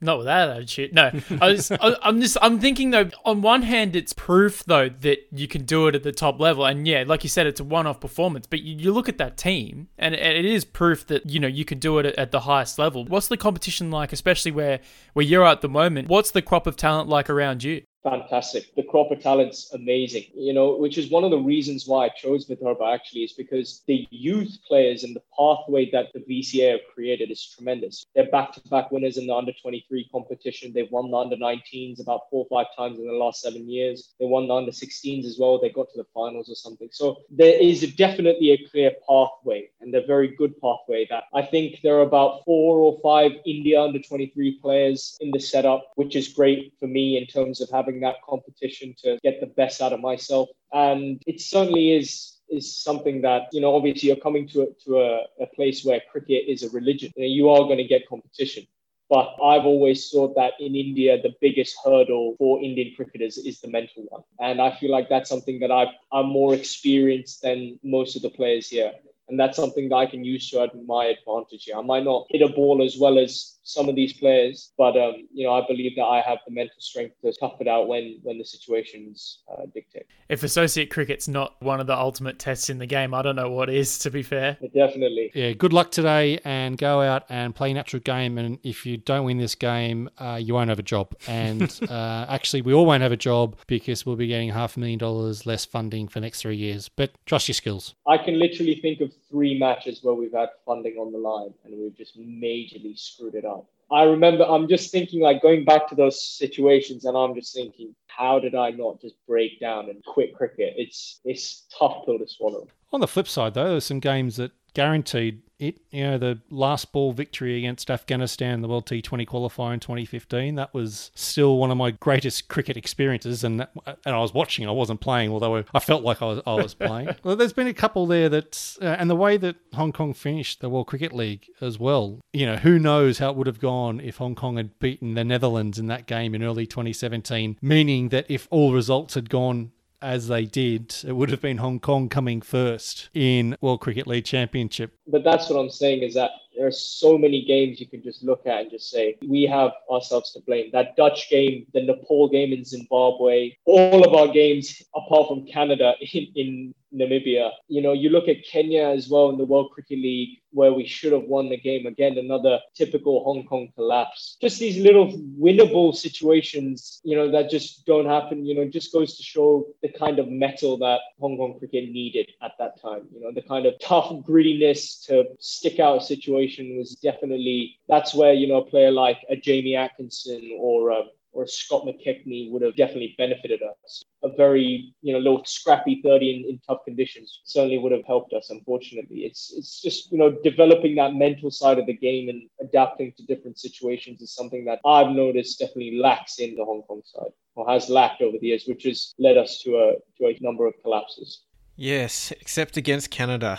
Not 0.00 0.18
with 0.18 0.26
that 0.26 0.50
attitude. 0.50 0.92
No, 0.92 1.12
I 1.40 1.48
was, 1.52 1.70
I, 1.70 1.96
I'm 2.02 2.20
just, 2.20 2.36
I'm 2.42 2.58
thinking 2.58 2.90
though. 2.90 3.08
On 3.24 3.40
one 3.40 3.62
hand, 3.62 3.96
it's 3.96 4.12
proof 4.12 4.62
though 4.64 4.88
that 4.88 5.20
you 5.32 5.48
can 5.48 5.64
do 5.64 5.86
it 5.86 5.94
at 5.94 6.02
the 6.02 6.12
top 6.12 6.38
level, 6.38 6.66
and 6.66 6.86
yeah, 6.86 7.04
like 7.06 7.22
you 7.22 7.30
said, 7.30 7.46
it's 7.46 7.60
a 7.60 7.64
one-off 7.64 8.00
performance. 8.00 8.46
But 8.46 8.60
you, 8.62 8.76
you 8.76 8.92
look 8.92 9.08
at 9.08 9.16
that 9.18 9.38
team, 9.38 9.88
and 9.96 10.14
it, 10.14 10.20
it 10.20 10.44
is 10.44 10.64
proof 10.64 11.06
that 11.06 11.30
you 11.30 11.40
know 11.40 11.48
you 11.48 11.64
can 11.64 11.78
do 11.78 11.98
it 11.98 12.06
at, 12.06 12.16
at 12.16 12.30
the 12.32 12.40
highest 12.40 12.78
level. 12.78 13.06
What's 13.06 13.28
the 13.28 13.38
competition 13.38 13.90
like, 13.90 14.12
especially 14.12 14.50
where 14.50 14.80
where 15.14 15.24
you're 15.24 15.46
at 15.46 15.62
the 15.62 15.68
moment? 15.68 16.08
What's 16.08 16.32
the 16.32 16.42
crop 16.42 16.66
of 16.66 16.76
talent 16.76 17.08
like 17.08 17.30
around 17.30 17.62
you? 17.62 17.82
Fantastic. 18.04 18.74
The 18.76 18.82
crop 18.82 19.10
of 19.10 19.20
talent's 19.20 19.72
amazing, 19.72 20.26
you 20.34 20.52
know, 20.52 20.76
which 20.76 20.98
is 20.98 21.10
one 21.10 21.24
of 21.24 21.30
the 21.30 21.38
reasons 21.38 21.88
why 21.88 22.04
I 22.04 22.08
chose 22.10 22.46
Vidarbha 22.46 22.94
actually 22.94 23.22
is 23.22 23.32
because 23.32 23.82
the 23.86 24.06
youth 24.10 24.58
players 24.68 25.02
and 25.04 25.16
the 25.16 25.22
pathway 25.36 25.90
that 25.90 26.12
the 26.12 26.20
VCA 26.20 26.72
have 26.72 26.94
created 26.94 27.30
is 27.30 27.54
tremendous. 27.56 28.04
They're 28.14 28.30
back-to-back 28.30 28.92
winners 28.92 29.16
in 29.16 29.26
the 29.26 29.34
under 29.34 29.52
23 29.52 30.08
competition. 30.12 30.72
They've 30.72 30.90
won 30.90 31.10
the 31.10 31.16
under 31.16 31.36
19s 31.36 32.00
about 32.00 32.22
four 32.30 32.46
or 32.48 32.64
five 32.64 32.76
times 32.76 32.98
in 32.98 33.06
the 33.06 33.12
last 33.12 33.40
seven 33.40 33.68
years. 33.68 34.14
They 34.20 34.26
won 34.26 34.48
the 34.48 34.54
under 34.54 34.72
16s 34.72 35.24
as 35.24 35.38
well. 35.38 35.58
They 35.58 35.70
got 35.70 35.88
to 35.90 35.98
the 35.98 36.06
finals 36.12 36.50
or 36.50 36.54
something. 36.54 36.90
So 36.92 37.22
there 37.30 37.58
is 37.58 37.80
definitely 37.94 38.50
a 38.50 38.68
clear 38.68 38.92
pathway 39.08 39.70
and 39.80 39.94
a 39.94 40.06
very 40.06 40.28
good 40.36 40.60
pathway 40.60 41.06
that 41.08 41.24
I 41.32 41.42
think 41.42 41.80
there 41.82 41.96
are 41.96 42.02
about 42.02 42.44
four 42.44 42.78
or 42.78 42.98
five 43.02 43.32
India 43.46 43.80
under 43.80 43.98
23 43.98 44.58
players 44.60 45.16
in 45.20 45.30
the 45.30 45.40
setup, 45.40 45.92
which 45.96 46.16
is 46.16 46.28
great 46.28 46.74
for 46.78 46.86
me 46.86 47.16
in 47.16 47.26
terms 47.26 47.60
of 47.62 47.70
having 47.70 47.93
that 48.00 48.16
competition 48.28 48.94
to 49.02 49.18
get 49.22 49.40
the 49.40 49.46
best 49.46 49.80
out 49.80 49.92
of 49.92 50.00
myself. 50.00 50.48
And 50.72 51.22
it 51.26 51.40
certainly 51.40 51.94
is 51.94 52.30
is 52.50 52.76
something 52.76 53.22
that 53.22 53.48
you 53.52 53.60
know 53.60 53.74
obviously 53.74 54.08
you're 54.08 54.16
coming 54.16 54.46
to 54.46 54.62
a, 54.62 54.66
to 54.84 54.98
a, 55.00 55.20
a 55.40 55.46
place 55.54 55.82
where 55.82 56.00
cricket 56.12 56.44
is 56.46 56.62
a 56.62 56.68
religion 56.70 57.10
you, 57.16 57.22
know, 57.22 57.34
you 57.34 57.48
are 57.48 57.66
going 57.66 57.78
to 57.78 57.84
get 57.84 58.06
competition 58.06 58.66
but 59.10 59.36
I've 59.42 59.66
always 59.66 60.10
thought 60.10 60.34
that 60.36 60.54
in 60.58 60.74
India, 60.74 61.20
the 61.20 61.34
biggest 61.40 61.76
hurdle 61.84 62.36
for 62.38 62.62
Indian 62.62 62.94
cricketers 62.96 63.36
is 63.36 63.60
the 63.60 63.68
mental 63.68 64.04
one. 64.08 64.22
And 64.40 64.60
I 64.62 64.74
feel 64.74 64.90
like 64.90 65.08
that's 65.08 65.28
something 65.28 65.60
that 65.60 65.70
I've, 65.70 65.94
I'm 66.10 66.26
more 66.26 66.54
experienced 66.54 67.42
than 67.42 67.78
most 67.82 68.16
of 68.16 68.22
the 68.22 68.30
players 68.30 68.68
here. 68.68 68.92
And 69.28 69.40
that's 69.40 69.56
something 69.56 69.88
that 69.88 69.96
I 69.96 70.06
can 70.06 70.24
use 70.24 70.50
to 70.50 70.68
my 70.86 71.06
advantage 71.06 71.64
here. 71.64 71.76
I 71.76 71.82
might 71.82 72.04
not 72.04 72.26
hit 72.30 72.42
a 72.42 72.48
ball 72.48 72.82
as 72.84 72.96
well 72.98 73.18
as 73.18 73.54
some 73.64 73.88
of 73.88 73.96
these 73.96 74.12
players. 74.12 74.72
But 74.78 74.96
um, 74.96 75.26
you 75.32 75.46
know, 75.46 75.52
I 75.52 75.66
believe 75.66 75.96
that 75.96 76.04
I 76.04 76.20
have 76.20 76.38
the 76.46 76.52
mental 76.52 76.76
strength 76.78 77.16
to 77.22 77.32
tough 77.32 77.60
it 77.60 77.66
out 77.66 77.88
when 77.88 78.20
when 78.22 78.38
the 78.38 78.44
situations 78.44 79.40
uh, 79.50 79.62
dictate. 79.72 80.06
If 80.28 80.42
associate 80.42 80.90
cricket's 80.90 81.26
not 81.26 81.60
one 81.60 81.80
of 81.80 81.86
the 81.86 81.96
ultimate 81.96 82.38
tests 82.38 82.70
in 82.70 82.78
the 82.78 82.86
game, 82.86 83.14
I 83.14 83.22
don't 83.22 83.36
know 83.36 83.50
what 83.50 83.68
is. 83.70 83.98
To 84.00 84.10
be 84.10 84.22
fair, 84.22 84.58
definitely. 84.74 85.32
Yeah. 85.34 85.52
Good 85.52 85.72
luck 85.72 85.90
today, 85.90 86.38
and 86.44 86.78
go 86.78 87.00
out 87.00 87.24
and 87.28 87.54
play 87.54 87.72
natural 87.72 88.00
game. 88.00 88.38
And 88.38 88.58
if 88.62 88.86
you 88.86 88.98
don't 88.98 89.24
win 89.24 89.38
this 89.38 89.54
game, 89.54 90.10
uh, 90.18 90.38
you 90.40 90.54
won't 90.54 90.68
have 90.68 90.78
a 90.78 90.84
job. 90.84 91.14
And 91.26 91.62
uh, 91.88 92.26
actually, 92.28 92.62
we 92.62 92.72
all 92.72 92.86
won't 92.86 93.02
have 93.02 93.12
a 93.12 93.16
job 93.16 93.56
because 93.66 94.06
we'll 94.06 94.16
be 94.16 94.26
getting 94.26 94.50
half 94.50 94.76
a 94.76 94.80
million 94.80 94.98
dollars 94.98 95.46
less 95.46 95.64
funding 95.64 96.08
for 96.08 96.20
the 96.20 96.26
next 96.26 96.42
three 96.42 96.56
years. 96.56 96.88
But 96.88 97.12
trust 97.26 97.48
your 97.48 97.54
skills. 97.54 97.94
I 98.06 98.18
can 98.18 98.38
literally 98.38 98.78
think 98.80 99.00
of 99.00 99.13
three 99.30 99.58
matches 99.58 100.00
where 100.02 100.14
we've 100.14 100.32
had 100.32 100.50
funding 100.64 100.96
on 100.96 101.12
the 101.12 101.18
line 101.18 101.52
and 101.64 101.74
we've 101.78 101.96
just 101.96 102.18
majorly 102.18 102.98
screwed 102.98 103.34
it 103.34 103.44
up. 103.44 103.66
I 103.90 104.04
remember 104.04 104.44
I'm 104.44 104.68
just 104.68 104.90
thinking 104.90 105.20
like 105.20 105.42
going 105.42 105.64
back 105.64 105.88
to 105.88 105.94
those 105.94 106.20
situations 106.20 107.04
and 107.04 107.16
I'm 107.16 107.34
just 107.34 107.54
thinking, 107.54 107.94
how 108.06 108.38
did 108.38 108.54
I 108.54 108.70
not 108.70 109.00
just 109.00 109.14
break 109.26 109.60
down 109.60 109.90
and 109.90 110.02
quit 110.04 110.34
cricket? 110.34 110.74
It's 110.76 111.20
it's 111.24 111.66
tough 111.76 112.04
pill 112.06 112.18
to 112.18 112.26
swallow. 112.26 112.66
On 112.92 113.00
the 113.00 113.08
flip 113.08 113.28
side 113.28 113.54
though, 113.54 113.70
there's 113.70 113.84
some 113.84 114.00
games 114.00 114.36
that 114.36 114.52
guaranteed 114.74 115.42
it. 115.58 115.80
You 115.90 116.04
know, 116.04 116.18
the 116.18 116.40
last 116.50 116.92
ball 116.92 117.12
victory 117.12 117.58
against 117.58 117.90
Afghanistan, 117.90 118.60
the 118.60 118.68
World 118.68 118.86
T20 118.86 119.26
qualifier 119.26 119.74
in 119.74 119.80
2015, 119.80 120.56
that 120.56 120.74
was 120.74 121.10
still 121.14 121.58
one 121.58 121.70
of 121.70 121.76
my 121.76 121.92
greatest 121.92 122.48
cricket 122.48 122.76
experiences. 122.76 123.44
And 123.44 123.60
that, 123.60 123.70
and 123.86 124.14
I 124.14 124.18
was 124.18 124.34
watching, 124.34 124.68
I 124.68 124.72
wasn't 124.72 125.00
playing, 125.00 125.30
although 125.30 125.64
I 125.72 125.80
felt 125.80 126.02
like 126.02 126.22
I 126.22 126.26
was, 126.26 126.40
I 126.46 126.54
was 126.54 126.74
playing. 126.74 127.14
well, 127.22 127.36
there's 127.36 127.52
been 127.52 127.66
a 127.66 127.74
couple 127.74 128.06
there 128.06 128.28
that, 128.28 128.76
uh, 128.82 128.86
and 128.86 129.08
the 129.08 129.16
way 129.16 129.36
that 129.36 129.56
Hong 129.74 129.92
Kong 129.92 130.12
finished 130.14 130.60
the 130.60 130.68
World 130.68 130.88
Cricket 130.88 131.12
League 131.12 131.48
as 131.60 131.78
well, 131.78 132.20
you 132.32 132.46
know, 132.46 132.56
who 132.56 132.78
knows 132.78 133.18
how 133.18 133.30
it 133.30 133.36
would 133.36 133.46
have 133.46 133.60
gone 133.60 134.00
if 134.00 134.16
Hong 134.16 134.34
Kong 134.34 134.56
had 134.56 134.78
beaten 134.78 135.14
the 135.14 135.24
Netherlands 135.24 135.78
in 135.78 135.86
that 135.86 136.06
game 136.06 136.34
in 136.34 136.42
early 136.42 136.66
2017, 136.66 137.58
meaning 137.62 138.08
that 138.08 138.26
if 138.28 138.48
all 138.50 138.72
results 138.72 139.14
had 139.14 139.30
gone 139.30 139.72
as 140.04 140.28
they 140.28 140.44
did, 140.44 140.94
it 141.06 141.12
would 141.12 141.30
have 141.30 141.40
been 141.40 141.56
Hong 141.56 141.80
Kong 141.80 142.10
coming 142.10 142.42
first 142.42 143.08
in 143.14 143.56
World 143.62 143.80
Cricket 143.80 144.06
League 144.06 144.26
Championship. 144.26 144.98
But 145.06 145.24
that's 145.24 145.50
what 145.50 145.58
I'm 145.58 145.70
saying 145.70 146.02
is 146.02 146.14
that 146.14 146.30
there 146.56 146.66
are 146.66 146.72
so 146.72 147.18
many 147.18 147.44
games 147.44 147.80
you 147.80 147.86
can 147.86 148.02
just 148.02 148.22
look 148.22 148.46
at 148.46 148.62
and 148.62 148.70
just 148.70 148.90
say, 148.90 149.16
we 149.26 149.42
have 149.42 149.72
ourselves 149.90 150.32
to 150.32 150.40
blame. 150.40 150.70
That 150.72 150.96
Dutch 150.96 151.28
game, 151.30 151.66
the 151.74 151.82
Nepal 151.82 152.28
game 152.28 152.52
in 152.52 152.64
Zimbabwe, 152.64 153.56
all 153.64 154.06
of 154.06 154.14
our 154.14 154.32
games, 154.32 154.82
apart 154.94 155.28
from 155.28 155.46
Canada 155.46 155.94
in, 156.00 156.26
in 156.34 156.74
Namibia. 156.94 157.50
You 157.68 157.82
know, 157.82 157.92
you 157.92 158.10
look 158.10 158.28
at 158.28 158.44
Kenya 158.44 158.88
as 158.88 159.08
well 159.08 159.30
in 159.30 159.38
the 159.38 159.44
World 159.44 159.72
Cricket 159.72 159.98
League, 159.98 160.38
where 160.52 160.72
we 160.72 160.86
should 160.86 161.12
have 161.12 161.24
won 161.24 161.48
the 161.48 161.56
game. 161.56 161.86
Again, 161.86 162.16
another 162.16 162.60
typical 162.74 163.24
Hong 163.24 163.44
Kong 163.46 163.68
collapse. 163.74 164.36
Just 164.40 164.60
these 164.60 164.78
little 164.78 165.12
winnable 165.38 165.94
situations, 165.94 167.00
you 167.02 167.16
know, 167.16 167.30
that 167.32 167.50
just 167.50 167.84
don't 167.86 168.06
happen. 168.06 168.46
You 168.46 168.54
know, 168.54 168.68
just 168.68 168.92
goes 168.92 169.16
to 169.16 169.22
show 169.24 169.66
the 169.82 169.88
kind 169.88 170.20
of 170.20 170.28
metal 170.28 170.78
that 170.78 171.00
Hong 171.18 171.36
Kong 171.36 171.58
cricket 171.58 171.90
needed 171.90 172.30
at 172.40 172.52
that 172.60 172.80
time. 172.80 173.02
You 173.12 173.20
know, 173.20 173.32
the 173.32 173.42
kind 173.42 173.66
of 173.66 173.74
tough 173.80 174.12
grittiness 174.24 174.93
to 175.06 175.24
stick 175.38 175.78
out 175.80 175.98
a 175.98 176.04
situation 176.04 176.76
was 176.78 176.94
definitely 176.96 177.78
that's 177.88 178.14
where 178.14 178.32
you 178.32 178.46
know 178.46 178.56
a 178.56 178.64
player 178.64 178.90
like 178.90 179.18
a 179.30 179.36
Jamie 179.36 179.76
Atkinson 179.76 180.56
or 180.60 180.92
um, 180.92 181.02
a 181.02 181.04
or 181.34 181.46
Scott 181.46 181.84
McKechnie 181.84 182.50
would 182.50 182.62
have 182.62 182.76
definitely 182.76 183.14
benefited 183.18 183.60
us. 183.62 184.04
A 184.22 184.28
very, 184.36 184.94
you 185.02 185.12
know, 185.12 185.18
little 185.18 185.42
scrappy 185.44 186.00
30 186.02 186.30
in, 186.30 186.50
in 186.50 186.60
tough 186.66 186.84
conditions 186.84 187.40
certainly 187.44 187.78
would 187.78 187.92
have 187.92 188.04
helped 188.06 188.32
us, 188.32 188.50
unfortunately. 188.50 189.18
It's 189.24 189.52
it's 189.54 189.82
just, 189.82 190.10
you 190.12 190.18
know, 190.18 190.36
developing 190.42 190.94
that 190.94 191.14
mental 191.14 191.50
side 191.50 191.78
of 191.78 191.86
the 191.86 191.96
game 191.96 192.28
and 192.28 192.48
adapting 192.60 193.12
to 193.16 193.24
different 193.24 193.58
situations 193.58 194.22
is 194.22 194.34
something 194.34 194.64
that 194.66 194.80
I've 194.86 195.10
noticed 195.10 195.58
definitely 195.58 195.98
lacks 195.98 196.38
in 196.38 196.54
the 196.54 196.64
Hong 196.64 196.82
Kong 196.82 197.02
side 197.04 197.32
or 197.56 197.68
has 197.68 197.90
lacked 197.90 198.22
over 198.22 198.38
the 198.40 198.46
years, 198.46 198.64
which 198.66 198.84
has 198.84 199.12
led 199.18 199.36
us 199.36 199.60
to 199.62 199.76
a 199.76 199.94
to 200.18 200.26
a 200.28 200.38
number 200.40 200.66
of 200.66 200.74
collapses. 200.82 201.42
Yes, 201.76 202.32
except 202.40 202.76
against 202.76 203.10
Canada. 203.10 203.58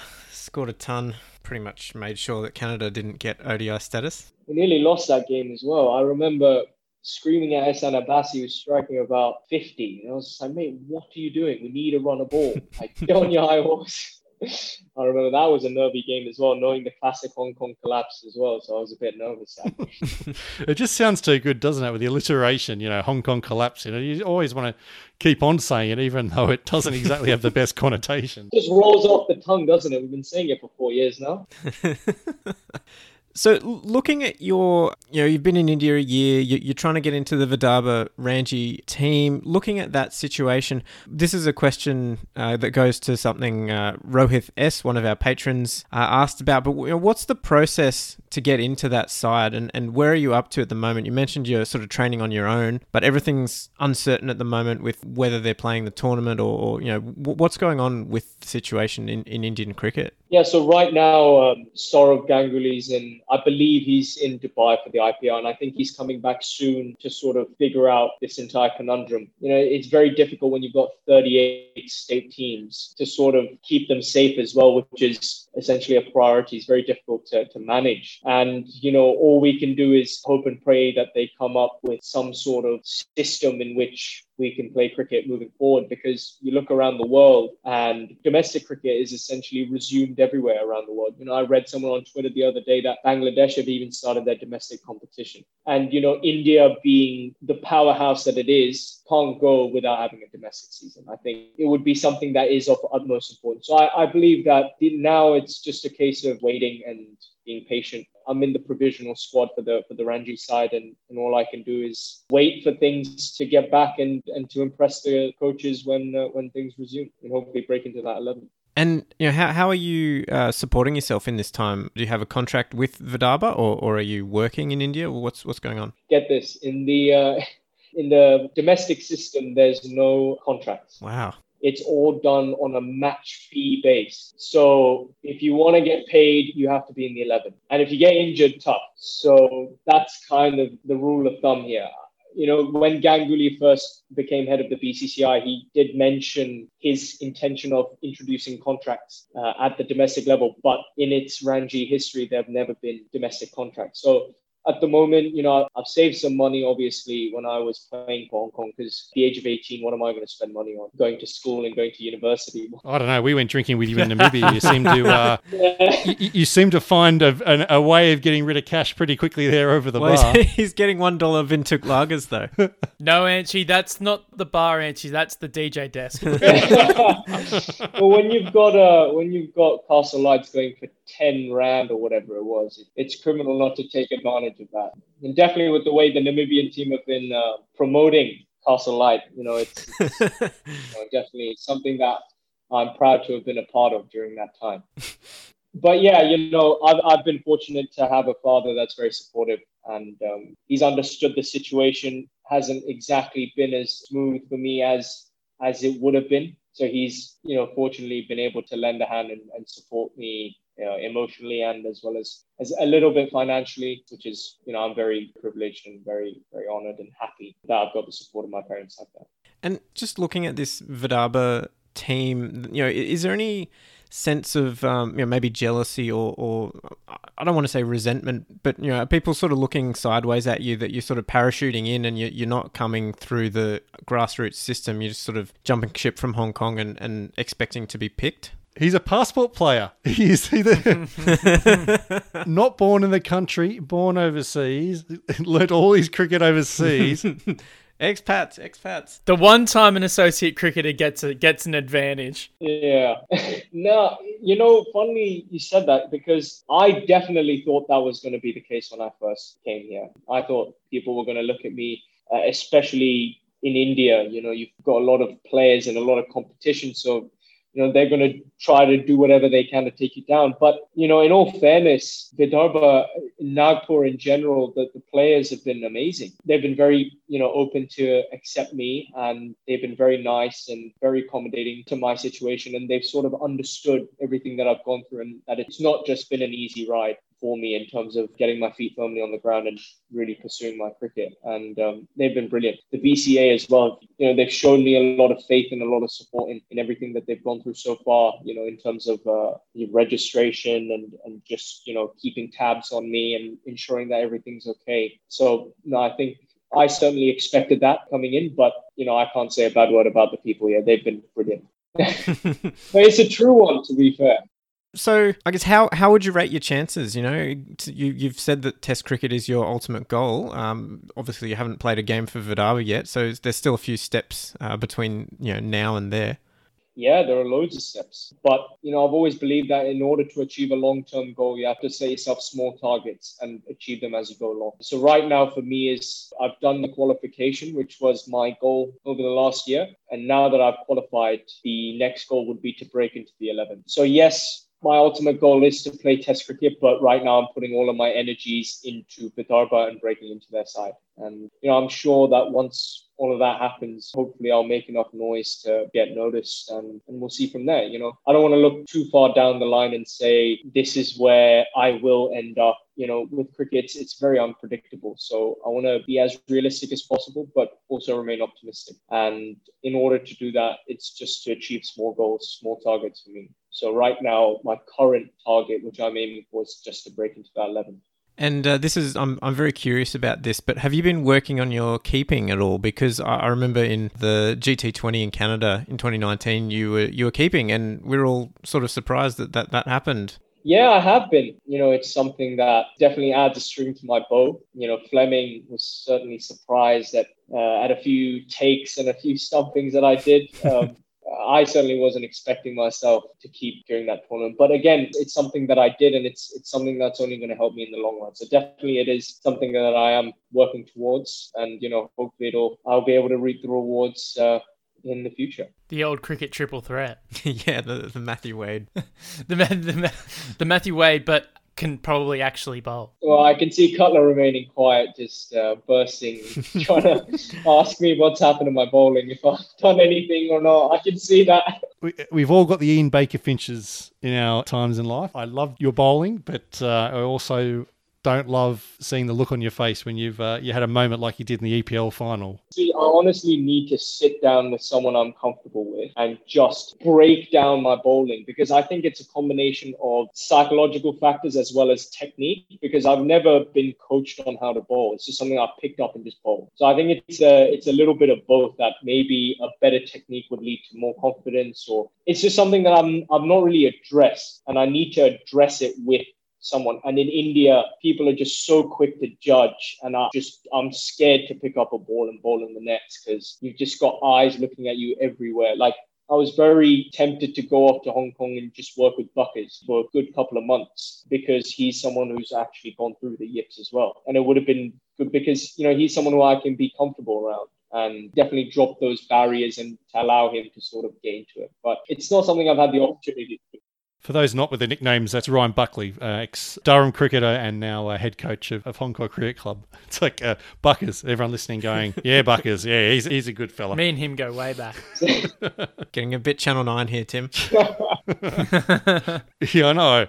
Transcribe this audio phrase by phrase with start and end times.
[0.55, 4.31] Scored a ton, pretty much made sure that Canada didn't get ODI status.
[4.47, 5.89] We nearly lost that game as well.
[5.89, 6.61] I remember
[7.01, 10.03] screaming at Ehsan Abbasi, was striking about 50.
[10.03, 11.59] And I was like, mate, what are you doing?
[11.61, 12.55] We need to run a ball.
[12.79, 14.21] Like, get on your high horse.
[14.97, 18.23] I remember that was a nervy game as well, knowing the classic Hong Kong collapse
[18.25, 18.61] as well.
[18.61, 19.59] So I was a bit nervous.
[20.67, 21.91] it just sounds too good, doesn't it?
[21.91, 23.85] With the alliteration, you know, Hong Kong collapse.
[23.85, 24.83] You know, you always want to
[25.19, 28.49] keep on saying it, even though it doesn't exactly have the best connotation.
[28.51, 30.01] It just rolls off the tongue, doesn't it?
[30.01, 31.47] We've been saying it for four years now.
[33.37, 37.01] So, looking at your, you know, you've been in India a year, you're trying to
[37.01, 39.41] get into the Vidarbha Ranji team.
[39.43, 44.51] Looking at that situation, this is a question uh, that goes to something uh, Rohith
[44.55, 46.63] S, one of our patrons, uh, asked about.
[46.63, 50.15] But you know, what's the process to get into that side, and, and where are
[50.15, 51.05] you up to at the moment?
[51.05, 54.81] You mentioned you're sort of training on your own, but everything's uncertain at the moment
[54.81, 58.47] with whether they're playing the tournament or, or you know, what's going on with the
[58.47, 60.15] situation in, in Indian cricket.
[60.29, 64.97] Yeah, so right now, um, Sourav Ganguly's in, I believe he's in Dubai for the
[64.97, 68.71] IPL, and I think he's coming back soon to sort of figure out this entire
[68.75, 69.29] conundrum.
[69.39, 73.87] You know, it's very difficult when you've got 38 state teams to sort of keep
[73.87, 76.57] them safe as well, which is essentially a priority.
[76.57, 78.19] It's very difficult to, to manage.
[78.25, 81.79] And, you know, all we can do is hope and pray that they come up
[81.83, 86.51] with some sort of system in which we can play cricket moving forward because you
[86.51, 91.15] look around the world and domestic cricket is essentially resumed everywhere around the world.
[91.17, 94.25] You know, I read someone on Twitter the other day that Bangladesh have even started
[94.25, 95.43] their domestic competition.
[95.67, 100.29] And, you know, India being the powerhouse that it is, can't go without having a
[100.29, 101.05] domestic season.
[101.11, 103.67] I think it would be something that is of utmost importance.
[103.67, 108.07] So I, I believe that now it's just a case of waiting and being patient.
[108.27, 111.45] I'm in the provisional squad for the for the Ranji side, and, and all I
[111.45, 115.85] can do is wait for things to get back and, and to impress the coaches
[115.85, 118.49] when uh, when things resume, and hopefully break into that eleven.
[118.75, 121.89] And you know, how, how are you uh, supporting yourself in this time?
[121.95, 125.09] Do you have a contract with Vidarbha, or, or are you working in India?
[125.09, 125.93] What's what's going on?
[126.09, 127.39] Get this in the uh,
[127.93, 129.55] in the domestic system.
[129.55, 130.99] There's no contracts.
[131.01, 131.35] Wow
[131.65, 134.35] it's all done on a match fee base.
[134.37, 137.55] So if you want to get paid, you have to be in the 11.
[137.71, 138.83] And if you get injured, tough.
[138.97, 141.87] So that's kind of the rule of thumb here.
[142.35, 147.71] You know, when Ganguly first became head of the BCCI, he did mention his intention
[147.71, 150.55] of introducing contracts uh, at the domestic level.
[150.61, 154.01] But in its Ranji history, there have never been domestic contracts.
[154.01, 154.33] So
[154.67, 158.41] at the moment, you know, I've saved some money, obviously, when I was playing for
[158.41, 160.89] Hong Kong, because the age of 18, what am I going to spend money on?
[160.97, 162.71] Going to school and going to university.
[162.85, 163.21] I don't know.
[163.21, 164.53] We went drinking with you in Namibia.
[164.53, 166.03] You seem to, uh, yeah.
[166.05, 169.47] you, you, seem to find a, a, way of getting rid of cash pretty quickly
[169.49, 170.43] there over the well, bar.
[170.43, 172.49] He's getting $1 Windhoek lagers, though.
[172.99, 175.11] no, Anshy, that's not the bar, Anshy.
[175.11, 176.23] That's the DJ desk.
[176.23, 181.99] well, when you've got, uh, when you've got Castle Lites going for 10 rand or
[181.99, 184.91] whatever it was, it's criminal not to take advantage of that.
[185.23, 189.43] And definitely with the way the Namibian team have been uh, promoting Castle Lite, you
[189.43, 192.19] know, it's, it's you know, definitely something that
[192.71, 194.83] I'm proud to have been a part of during that time.
[195.77, 199.59] But yeah, you know, I've, I've been fortunate to have a father that's very supportive
[199.87, 205.25] and um, he's understood the situation hasn't exactly been as smooth for me as
[205.61, 206.55] as it would have been.
[206.73, 210.57] So he's, you know, fortunately been able to lend a hand and, and support me
[210.77, 214.73] you know, emotionally and as well as, as a little bit financially, which is, you
[214.73, 218.45] know, I'm very privileged and very, very honored and happy that I've got the support
[218.45, 219.27] of my parents like that.
[219.63, 223.69] And just looking at this Vidarbha team, you know, is there any
[224.09, 226.71] sense of um, you know maybe jealousy or, or
[227.37, 230.61] I don't want to say resentment, but you know people sort of looking sideways at
[230.61, 235.01] you that you're sort of parachuting in and you're not coming through the grassroots system.
[235.01, 238.51] You're just sort of jumping ship from Hong Kong and, and expecting to be picked.
[238.77, 239.91] He's a passport player.
[240.03, 241.07] He's either
[242.45, 245.05] not born in the country, born overseas,
[245.39, 247.23] learnt all his cricket overseas.
[248.01, 249.21] expats, expats.
[249.23, 252.51] The one time an associate cricketer gets a, gets an advantage.
[252.59, 253.21] Yeah.
[253.71, 258.39] no, you know, funny you said that because I definitely thought that was going to
[258.39, 260.09] be the case when I first came here.
[260.29, 264.23] I thought people were going to look at me, uh, especially in India.
[264.23, 267.31] You know, you've got a lot of players and a lot of competition, so
[267.75, 270.55] you know they're going to try to do whatever they can to take you down.
[270.59, 273.05] But you know, in all fairness, Vidarbha,
[273.39, 276.31] Nagpur in general, the, the players have been amazing.
[276.45, 280.91] They've been very you know open to accept me, and they've been very nice and
[281.01, 285.21] very accommodating to my situation, and they've sort of understood everything that I've gone through,
[285.21, 288.59] and that it's not just been an easy ride for me in terms of getting
[288.59, 289.79] my feet firmly on the ground and
[290.11, 291.33] really pursuing my cricket.
[291.43, 292.79] And um, they've been brilliant.
[292.91, 295.89] The BCA as well, you know, they've shown me a lot of faith and a
[295.89, 298.77] lot of support in, in everything that they've gone through so far, you know, in
[298.77, 299.57] terms of uh,
[299.91, 305.19] registration and, and just, you know, keeping tabs on me and ensuring that everything's okay.
[305.27, 306.37] So, no, I think
[306.75, 310.07] I certainly expected that coming in, but, you know, I can't say a bad word
[310.07, 310.81] about the people here.
[310.81, 311.65] They've been brilliant.
[311.95, 314.39] but it's a true one, to be fair.
[314.95, 317.15] So, I guess how how would you rate your chances?
[317.15, 317.35] You know,
[317.85, 320.51] you you've said that Test cricket is your ultimate goal.
[320.53, 323.97] Um, obviously, you haven't played a game for Vidarbha yet, so there's still a few
[323.97, 326.37] steps uh, between you know now and there.
[326.97, 330.23] Yeah, there are loads of steps, but you know, I've always believed that in order
[330.23, 334.15] to achieve a long-term goal, you have to set yourself small targets and achieve them
[334.15, 334.71] as you go along.
[334.79, 339.21] So right now, for me, is I've done the qualification, which was my goal over
[339.21, 343.17] the last year, and now that I've qualified, the next goal would be to break
[343.17, 343.83] into the 11.
[343.87, 347.73] So yes, my ultimate goal is to play Test cricket, but right now I'm putting
[347.73, 350.93] all of my energies into Vidarbha and breaking into their side.
[351.17, 355.07] And you know, I'm sure that once all of that happens, hopefully I'll make enough
[355.11, 357.83] noise to get noticed, and, and we'll see from there.
[357.83, 360.95] You know, I don't want to look too far down the line and say this
[360.97, 362.77] is where I will end up.
[362.95, 365.15] You know, with cricket, it's, it's very unpredictable.
[365.17, 368.97] So I want to be as realistic as possible, but also remain optimistic.
[369.09, 373.31] And in order to do that, it's just to achieve small goals, small targets for
[373.31, 373.49] me.
[373.75, 377.49] So right now, my current target, which I'm aiming for, is just to break into
[377.57, 377.99] that 11.
[378.37, 381.59] And uh, this is, I'm, I'm very curious about this, but have you been working
[381.59, 382.77] on your keeping at all?
[382.77, 387.31] Because I, I remember in the GT20 in Canada in 2019, you were you were
[387.31, 390.37] keeping, and we are all sort of surprised that that, that happened.
[390.63, 391.55] Yeah, I have been.
[391.65, 394.61] You know, it's something that definitely adds a string to my bow.
[394.73, 399.37] You know, Fleming was certainly surprised that uh, at a few takes and a few
[399.49, 400.49] stumpings that I did.
[400.63, 400.95] Um,
[401.47, 404.57] I certainly wasn't expecting myself to keep during that tournament.
[404.57, 407.55] But again, it's something that I did, and it's it's something that's only going to
[407.55, 408.35] help me in the long run.
[408.35, 412.79] So definitely, it is something that I am working towards, and you know, hopefully, it'll
[412.85, 414.59] I'll be able to reap the rewards uh,
[415.03, 415.67] in the future.
[415.89, 417.21] The old cricket triple threat.
[417.43, 418.87] yeah, the, the Matthew Wade.
[419.47, 420.11] the, the
[420.59, 423.13] the Matthew Wade, but can probably actually bowl.
[423.21, 426.39] Well, I can see Cutler remaining quiet, just uh, bursting,
[426.81, 427.25] trying to
[427.67, 430.91] ask me what's happened to my bowling, if I've done anything or not.
[430.91, 431.83] I can see that.
[432.01, 435.35] We, we've all got the Ian Baker Finches in our times in life.
[435.35, 437.85] I love your bowling, but uh, I also
[438.25, 441.21] don't love seeing the look on your face when you've uh, you had a moment
[441.21, 442.59] like you did in the EPL final.
[442.73, 447.51] See, I honestly need to sit down with someone I'm comfortable with and just break
[447.51, 452.09] down my bowling because I think it's a combination of psychological factors as well as
[452.09, 452.65] technique.
[452.81, 456.15] Because I've never been coached on how to bowl; it's just something I've picked up
[456.15, 456.71] in just bowl.
[456.73, 458.75] So I think it's a it's a little bit of both.
[458.77, 462.93] That maybe a better technique would lead to more confidence, or it's just something that
[462.93, 466.25] I'm I've not really addressed, and I need to address it with
[466.65, 466.99] someone.
[467.03, 469.97] And in India, people are just so quick to judge.
[470.03, 473.23] And I just, I'm scared to pick up a ball and bowl in the nets
[473.23, 475.75] because you've just got eyes looking at you everywhere.
[475.75, 475.95] Like,
[476.29, 479.83] I was very tempted to go off to Hong Kong and just work with Buckers
[479.85, 483.79] for a good couple of months because he's someone who's actually gone through the yips
[483.79, 484.23] as well.
[484.25, 486.91] And it would have been good because, you know, he's someone who I can be
[486.97, 491.61] comfortable around and definitely drop those barriers and allow him to sort of gain to
[491.61, 491.71] it.
[491.83, 493.79] But it's not something I've had the opportunity to
[494.25, 498.07] for those not with the nicknames, that's Ryan Buckley, uh, ex Durham cricketer and now
[498.07, 499.85] uh, head coach of, of Hong Kong Cricket Club.
[500.07, 501.23] It's like uh, Buckers.
[501.25, 502.85] Everyone listening going, yeah, Buckers.
[502.85, 503.95] Yeah, he's, he's a good fella.
[503.95, 504.95] Me and him go way back.
[506.11, 507.49] Getting a bit Channel 9 here, Tim.
[507.71, 509.41] yeah,
[509.87, 510.27] I know.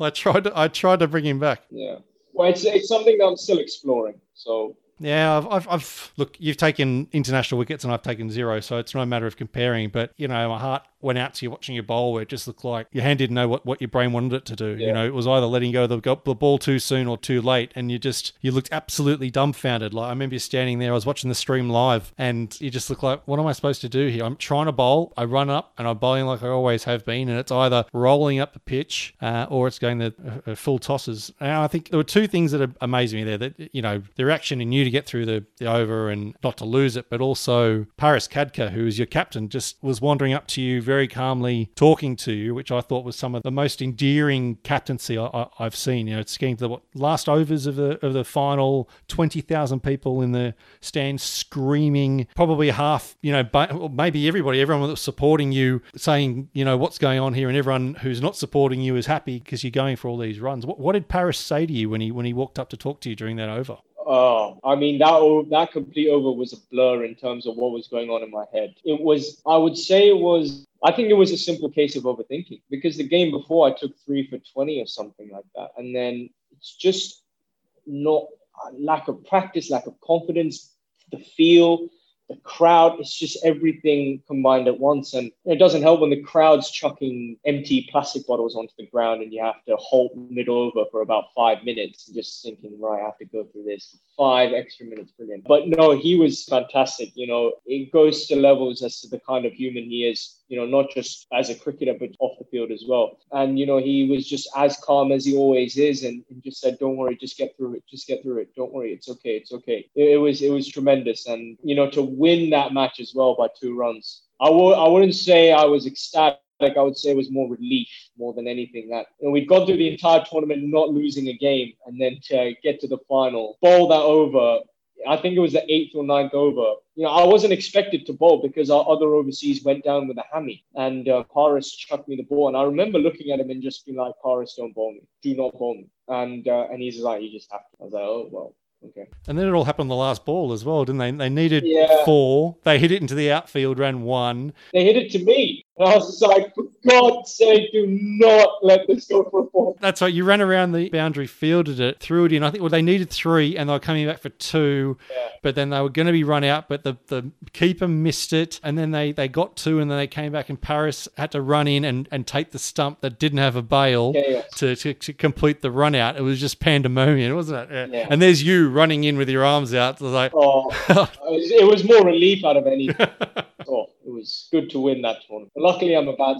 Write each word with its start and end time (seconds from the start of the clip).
I 0.00 0.10
tried 0.10 0.44
to, 0.44 0.52
I 0.54 0.68
tried 0.68 0.98
to 0.98 1.06
bring 1.08 1.24
him 1.24 1.38
back. 1.38 1.62
Yeah. 1.70 1.96
Well, 2.34 2.50
it's, 2.50 2.64
it's 2.64 2.88
something 2.88 3.16
that 3.18 3.24
I'm 3.24 3.36
still 3.36 3.58
exploring. 3.58 4.20
So 4.34 4.76
yeah, 5.00 5.36
I've, 5.36 5.46
I've, 5.46 5.68
I've, 5.68 6.12
look. 6.16 6.36
You've 6.40 6.56
taken 6.56 7.08
international 7.12 7.58
wickets, 7.58 7.84
and 7.84 7.92
I've 7.92 8.02
taken 8.02 8.30
zero, 8.30 8.60
so 8.60 8.78
it's 8.78 8.94
no 8.94 9.06
matter 9.06 9.26
of 9.26 9.36
comparing. 9.36 9.90
But 9.90 10.12
you 10.16 10.26
know, 10.26 10.48
my 10.48 10.58
heart 10.58 10.82
went 11.00 11.18
out 11.18 11.34
to 11.34 11.44
you 11.44 11.50
watching 11.50 11.74
your 11.74 11.84
bowl, 11.84 12.12
where 12.12 12.22
it 12.22 12.28
just 12.28 12.46
looked 12.46 12.64
like 12.64 12.86
your 12.92 13.04
hand 13.04 13.18
didn't 13.18 13.34
know 13.34 13.48
what, 13.48 13.64
what 13.64 13.80
your 13.80 13.88
brain 13.88 14.12
wanted 14.12 14.32
it 14.32 14.44
to 14.46 14.56
do. 14.56 14.76
Yeah. 14.76 14.88
You 14.88 14.92
know, 14.92 15.06
it 15.06 15.14
was 15.14 15.26
either 15.26 15.46
letting 15.46 15.72
go 15.72 15.86
the, 15.86 16.00
the 16.24 16.34
ball 16.34 16.58
too 16.58 16.78
soon 16.78 17.06
or 17.06 17.16
too 17.16 17.40
late, 17.40 17.72
and 17.74 17.90
you 17.90 17.98
just 17.98 18.32
you 18.40 18.50
looked 18.52 18.68
absolutely 18.72 19.30
dumbfounded. 19.30 19.94
Like 19.94 20.06
I 20.06 20.10
remember 20.10 20.34
you 20.34 20.38
standing 20.38 20.78
there. 20.78 20.90
I 20.90 20.94
was 20.94 21.06
watching 21.06 21.28
the 21.28 21.34
stream 21.34 21.70
live, 21.70 22.12
and 22.18 22.58
you 22.60 22.70
just 22.70 22.90
looked 22.90 23.02
like, 23.02 23.22
what 23.26 23.38
am 23.38 23.46
I 23.46 23.52
supposed 23.52 23.80
to 23.82 23.88
do 23.88 24.08
here? 24.08 24.24
I'm 24.24 24.36
trying 24.36 24.66
to 24.66 24.72
bowl. 24.72 25.12
I 25.16 25.24
run 25.24 25.50
up, 25.50 25.72
and 25.78 25.86
I'm 25.86 25.98
bowling 25.98 26.26
like 26.26 26.42
I 26.42 26.48
always 26.48 26.84
have 26.84 27.04
been, 27.04 27.28
and 27.28 27.38
it's 27.38 27.52
either 27.52 27.84
rolling 27.92 28.40
up 28.40 28.52
the 28.52 28.60
pitch 28.60 29.14
uh, 29.20 29.46
or 29.48 29.68
it's 29.68 29.78
going 29.78 29.98
the 29.98 30.42
uh, 30.46 30.54
full 30.54 30.78
tosses. 30.78 31.32
And 31.40 31.52
I 31.52 31.66
think 31.68 31.90
there 31.90 31.98
were 31.98 32.04
two 32.04 32.26
things 32.26 32.52
that 32.52 32.70
amazed 32.80 33.14
me 33.14 33.24
there. 33.24 33.38
That 33.38 33.70
you 33.72 33.82
know, 33.82 34.02
the 34.16 34.24
reaction 34.24 34.60
in 34.60 34.72
you 34.72 34.84
to 34.84 34.90
get 34.90 35.06
through 35.06 35.26
the, 35.26 35.44
the 35.58 35.66
over 35.66 36.10
and 36.10 36.34
not 36.42 36.56
to 36.58 36.64
lose 36.64 36.96
it, 36.96 37.10
but 37.10 37.20
also 37.20 37.86
Paris 37.96 38.28
Khadka, 38.28 38.70
who 38.70 38.86
is 38.86 38.98
your 38.98 39.06
captain, 39.06 39.48
just 39.48 39.82
was 39.82 40.00
wandering 40.00 40.32
up 40.32 40.46
to 40.48 40.62
you 40.62 40.80
very 40.88 41.06
calmly, 41.06 41.70
talking 41.76 42.16
to 42.16 42.32
you, 42.32 42.54
which 42.54 42.72
I 42.72 42.80
thought 42.80 43.04
was 43.04 43.14
some 43.14 43.34
of 43.34 43.42
the 43.42 43.50
most 43.50 43.82
endearing 43.82 44.56
captaincy 44.64 45.18
I, 45.18 45.46
have 45.58 45.76
seen. 45.76 46.08
You 46.08 46.14
know, 46.14 46.20
it's 46.20 46.38
getting 46.38 46.56
to 46.56 46.66
the 46.66 46.76
last 46.94 47.28
overs 47.28 47.66
of 47.66 47.76
the 47.76 48.04
of 48.04 48.14
the 48.14 48.24
final, 48.24 48.88
twenty 49.06 49.42
thousand 49.42 49.82
people 49.82 50.22
in 50.22 50.32
the 50.32 50.54
stands 50.80 51.22
screaming, 51.22 52.26
probably 52.34 52.70
half, 52.70 53.16
you 53.20 53.32
know, 53.32 53.88
maybe 53.92 54.26
everybody, 54.26 54.60
everyone 54.62 54.88
that's 54.88 55.02
supporting 55.02 55.52
you, 55.52 55.82
saying, 55.94 56.48
you 56.54 56.64
know, 56.64 56.78
what's 56.78 56.96
going 56.96 57.20
on 57.20 57.34
here, 57.34 57.48
and 57.48 57.56
everyone 57.56 57.94
who's 57.96 58.22
not 58.22 58.34
supporting 58.34 58.80
you 58.80 58.96
is 58.96 59.04
happy 59.06 59.38
because 59.38 59.62
you're 59.62 59.70
going 59.70 59.96
for 59.96 60.08
all 60.08 60.16
these 60.16 60.40
runs. 60.40 60.64
What, 60.64 60.80
what 60.80 60.92
did 60.94 61.08
Paris 61.08 61.38
say 61.38 61.66
to 61.66 61.72
you 61.72 61.90
when 61.90 62.00
he 62.00 62.10
when 62.10 62.24
he 62.24 62.32
walked 62.32 62.58
up 62.58 62.70
to 62.70 62.76
talk 62.78 63.00
to 63.02 63.10
you 63.10 63.14
during 63.14 63.36
that 63.36 63.50
over? 63.50 63.76
Oh, 64.10 64.58
I 64.64 64.74
mean 64.74 64.98
that 65.00 65.46
that 65.50 65.70
complete 65.70 66.08
over 66.08 66.32
was 66.32 66.54
a 66.54 66.56
blur 66.70 67.04
in 67.04 67.14
terms 67.14 67.46
of 67.46 67.56
what 67.56 67.72
was 67.72 67.88
going 67.88 68.08
on 68.08 68.22
in 68.22 68.30
my 68.30 68.46
head. 68.54 68.74
It 68.82 68.98
was, 68.98 69.42
I 69.46 69.58
would 69.58 69.76
say, 69.76 70.08
it 70.08 70.16
was. 70.16 70.66
I 70.82 70.92
think 70.92 71.10
it 71.10 71.14
was 71.14 71.30
a 71.30 71.36
simple 71.36 71.68
case 71.68 71.94
of 71.94 72.04
overthinking 72.04 72.62
because 72.70 72.96
the 72.96 73.06
game 73.06 73.30
before 73.30 73.68
I 73.68 73.72
took 73.72 73.92
three 73.98 74.26
for 74.26 74.38
twenty 74.38 74.80
or 74.80 74.86
something 74.86 75.28
like 75.30 75.44
that, 75.56 75.72
and 75.76 75.94
then 75.94 76.30
it's 76.52 76.74
just 76.74 77.22
not 77.86 78.28
lack 78.78 79.08
of 79.08 79.22
practice, 79.26 79.70
lack 79.70 79.86
of 79.86 80.00
confidence, 80.00 80.72
the 81.12 81.18
feel 81.18 81.90
the 82.28 82.36
crowd, 82.36 83.00
it's 83.00 83.16
just 83.16 83.38
everything 83.44 84.22
combined 84.26 84.68
at 84.68 84.78
once. 84.78 85.14
And 85.14 85.32
it 85.46 85.58
doesn't 85.58 85.82
help 85.82 86.00
when 86.00 86.10
the 86.10 86.22
crowd's 86.22 86.70
chucking 86.70 87.38
empty 87.46 87.88
plastic 87.90 88.26
bottles 88.26 88.54
onto 88.54 88.72
the 88.78 88.86
ground 88.86 89.22
and 89.22 89.32
you 89.32 89.42
have 89.42 89.64
to 89.66 89.76
halt 89.76 90.12
mid 90.14 90.48
over 90.48 90.84
for 90.90 91.00
about 91.00 91.32
five 91.34 91.64
minutes 91.64 92.06
and 92.06 92.16
just 92.16 92.42
thinking, 92.42 92.78
right, 92.80 93.00
I 93.00 93.04
have 93.04 93.18
to 93.18 93.24
go 93.24 93.44
through 93.44 93.64
this. 93.64 93.96
Five 94.16 94.52
extra 94.52 94.86
minutes, 94.86 95.12
brilliant. 95.12 95.44
But 95.44 95.68
no, 95.68 95.96
he 95.96 96.16
was 96.16 96.44
fantastic. 96.44 97.10
You 97.14 97.26
know, 97.26 97.52
it 97.66 97.92
goes 97.92 98.26
to 98.26 98.36
levels 98.36 98.82
as 98.82 99.00
to 99.00 99.08
the 99.08 99.20
kind 99.20 99.46
of 99.46 99.52
human 99.52 99.84
he 99.84 100.04
is 100.04 100.37
you 100.48 100.58
know, 100.58 100.66
not 100.66 100.90
just 100.90 101.26
as 101.32 101.50
a 101.50 101.54
cricketer, 101.54 101.94
but 101.98 102.10
off 102.20 102.38
the 102.38 102.44
field 102.50 102.70
as 102.70 102.84
well. 102.88 103.18
And, 103.32 103.58
you 103.58 103.66
know, 103.66 103.78
he 103.78 104.08
was 104.08 104.26
just 104.26 104.48
as 104.56 104.76
calm 104.78 105.12
as 105.12 105.24
he 105.24 105.36
always 105.36 105.76
is 105.76 106.04
and, 106.04 106.24
and 106.30 106.42
just 106.42 106.60
said, 106.60 106.78
don't 106.78 106.96
worry, 106.96 107.16
just 107.16 107.36
get 107.36 107.56
through 107.56 107.74
it. 107.74 107.84
Just 107.88 108.06
get 108.06 108.22
through 108.22 108.38
it. 108.38 108.54
Don't 108.56 108.72
worry. 108.72 108.92
It's 108.92 109.08
okay. 109.08 109.36
It's 109.36 109.52
okay. 109.52 109.88
It, 109.94 110.14
it 110.14 110.16
was, 110.16 110.42
it 110.42 110.50
was 110.50 110.66
tremendous. 110.66 111.26
And, 111.26 111.58
you 111.62 111.74
know, 111.74 111.90
to 111.90 112.02
win 112.02 112.50
that 112.50 112.72
match 112.72 113.00
as 113.00 113.12
well 113.14 113.34
by 113.36 113.48
two 113.60 113.76
runs, 113.76 114.22
I 114.40 114.46
w- 114.46 114.72
I 114.72 114.88
wouldn't 114.88 115.14
say 115.14 115.52
I 115.52 115.64
was 115.64 115.86
ecstatic. 115.86 116.40
I 116.60 116.82
would 116.82 116.96
say 116.96 117.10
it 117.10 117.16
was 117.16 117.30
more 117.30 117.48
relief 117.48 117.88
more 118.16 118.34
than 118.34 118.48
anything 118.48 118.88
that 118.90 119.06
you 119.20 119.26
know, 119.28 119.32
we'd 119.32 119.48
gone 119.48 119.64
through 119.66 119.76
the 119.76 119.92
entire 119.92 120.24
tournament 120.24 120.62
not 120.64 120.90
losing 120.90 121.28
a 121.28 121.36
game 121.36 121.72
and 121.86 122.00
then 122.00 122.18
to 122.24 122.54
get 122.62 122.80
to 122.80 122.88
the 122.88 122.98
final, 123.08 123.58
bowl 123.62 123.88
that 123.88 124.00
over 124.00 124.60
I 125.06 125.16
think 125.16 125.36
it 125.36 125.40
was 125.40 125.52
the 125.52 125.72
eighth 125.72 125.94
or 125.94 126.04
ninth 126.04 126.34
over. 126.34 126.74
You 126.94 127.04
know, 127.04 127.10
I 127.10 127.24
wasn't 127.24 127.52
expected 127.52 128.06
to 128.06 128.12
bowl 128.12 128.42
because 128.42 128.70
our 128.70 128.84
other 128.88 129.14
overseas 129.14 129.62
went 129.62 129.84
down 129.84 130.08
with 130.08 130.18
a 130.18 130.24
hammy, 130.32 130.64
and 130.74 131.08
uh, 131.08 131.24
Paris 131.32 131.74
chucked 131.74 132.08
me 132.08 132.16
the 132.16 132.24
ball. 132.24 132.48
And 132.48 132.56
I 132.56 132.62
remember 132.64 132.98
looking 132.98 133.30
at 133.30 133.40
him 133.40 133.50
and 133.50 133.62
just 133.62 133.86
being 133.86 133.98
like, 133.98 134.14
"Paris, 134.22 134.54
don't 134.56 134.74
bowl 134.74 134.92
me. 134.92 135.02
Do 135.22 135.36
not 135.36 135.52
bowl 135.52 135.74
me." 135.74 135.88
And 136.08 136.46
uh, 136.48 136.66
and 136.70 136.82
he's 136.82 136.98
like, 137.00 137.22
"You 137.22 137.30
just 137.30 137.50
have 137.52 137.60
to." 137.60 137.76
I 137.80 137.84
was 137.84 137.92
like, 137.92 138.02
"Oh 138.02 138.28
well." 138.30 138.54
Okay. 138.84 139.08
And 139.26 139.36
then 139.36 139.46
it 139.46 139.52
all 139.52 139.64
happened 139.64 139.86
on 139.86 139.88
the 139.88 139.96
last 139.96 140.24
ball 140.24 140.52
as 140.52 140.64
well, 140.64 140.84
didn't 140.84 140.98
they? 140.98 141.10
They 141.10 141.28
needed 141.28 141.64
yeah. 141.66 142.04
four. 142.04 142.56
They 142.62 142.78
hit 142.78 142.92
it 142.92 143.02
into 143.02 143.14
the 143.14 143.32
outfield, 143.32 143.78
ran 143.78 144.02
one. 144.02 144.52
They 144.72 144.84
hit 144.84 144.96
it 144.96 145.10
to 145.12 145.24
me. 145.24 145.66
And 145.78 145.88
I 145.88 145.94
was 145.96 146.20
like, 146.20 146.54
for 146.54 146.64
God's 146.88 147.32
sake, 147.32 147.70
do 147.72 147.86
not 147.86 148.48
let 148.62 148.86
this 148.88 149.06
go 149.06 149.22
for 149.30 149.40
a 149.40 149.44
ball. 149.44 149.76
That's 149.80 150.02
right. 150.02 150.12
You 150.12 150.24
ran 150.24 150.40
around 150.40 150.72
the 150.72 150.88
boundary, 150.90 151.26
fielded 151.26 151.78
it, 151.78 152.00
threw 152.00 152.24
it 152.24 152.32
in. 152.32 152.42
I 152.42 152.50
think 152.50 152.62
well 152.62 152.70
they 152.70 152.82
needed 152.82 153.10
three, 153.10 153.56
and 153.56 153.68
they 153.68 153.72
were 153.72 153.78
coming 153.78 154.06
back 154.06 154.18
for 154.20 154.28
two, 154.30 154.96
Yeah. 155.10 155.28
but 155.42 155.54
then 155.54 155.70
they 155.70 155.80
were 155.80 155.88
going 155.88 156.06
to 156.06 156.12
be 156.12 156.24
run 156.24 156.42
out. 156.44 156.68
But 156.68 156.82
the, 156.82 156.96
the 157.06 157.30
keeper 157.52 157.86
missed 157.86 158.32
it, 158.32 158.58
and 158.64 158.76
then 158.76 158.90
they, 158.90 159.12
they 159.12 159.28
got 159.28 159.56
two, 159.56 159.78
and 159.80 159.88
then 159.90 159.98
they 159.98 160.06
came 160.08 160.32
back, 160.32 160.48
and 160.48 160.60
Paris 160.60 161.08
had 161.16 161.30
to 161.32 161.40
run 161.40 161.68
in 161.68 161.84
and, 161.84 162.08
and 162.10 162.26
take 162.26 162.50
the 162.50 162.58
stump 162.58 163.00
that 163.02 163.18
didn't 163.18 163.38
have 163.38 163.54
a 163.56 163.62
bail 163.62 164.12
to, 164.56 164.74
to, 164.76 164.94
to 164.94 165.12
complete 165.12 165.62
the 165.62 165.70
run 165.70 165.94
out. 165.94 166.16
It 166.16 166.22
was 166.22 166.40
just 166.40 166.58
pandemonium, 166.58 167.34
wasn't 167.36 167.70
it? 167.70 167.90
Yeah. 167.92 168.06
And 168.10 168.20
there's 168.20 168.42
you 168.42 168.68
running 168.70 169.04
in 169.04 169.16
with 169.16 169.28
your 169.28 169.44
arms 169.44 169.72
out, 169.74 169.94
It 169.96 170.00
was 170.00 170.12
like. 170.12 170.32
Oh, 170.34 170.70
it 171.28 171.68
was 171.68 171.84
more 171.84 172.04
relief 172.04 172.44
out 172.44 172.56
of 172.56 172.66
anything. 172.66 172.96
oh, 173.68 173.86
it 174.06 174.10
was 174.10 174.48
good 174.50 174.70
to 174.70 174.80
win 174.80 175.02
that 175.02 175.18
tournament. 175.26 175.52
Luckily, 175.68 175.94
I'm 175.94 176.08
a 176.08 176.16
bad. 176.16 176.38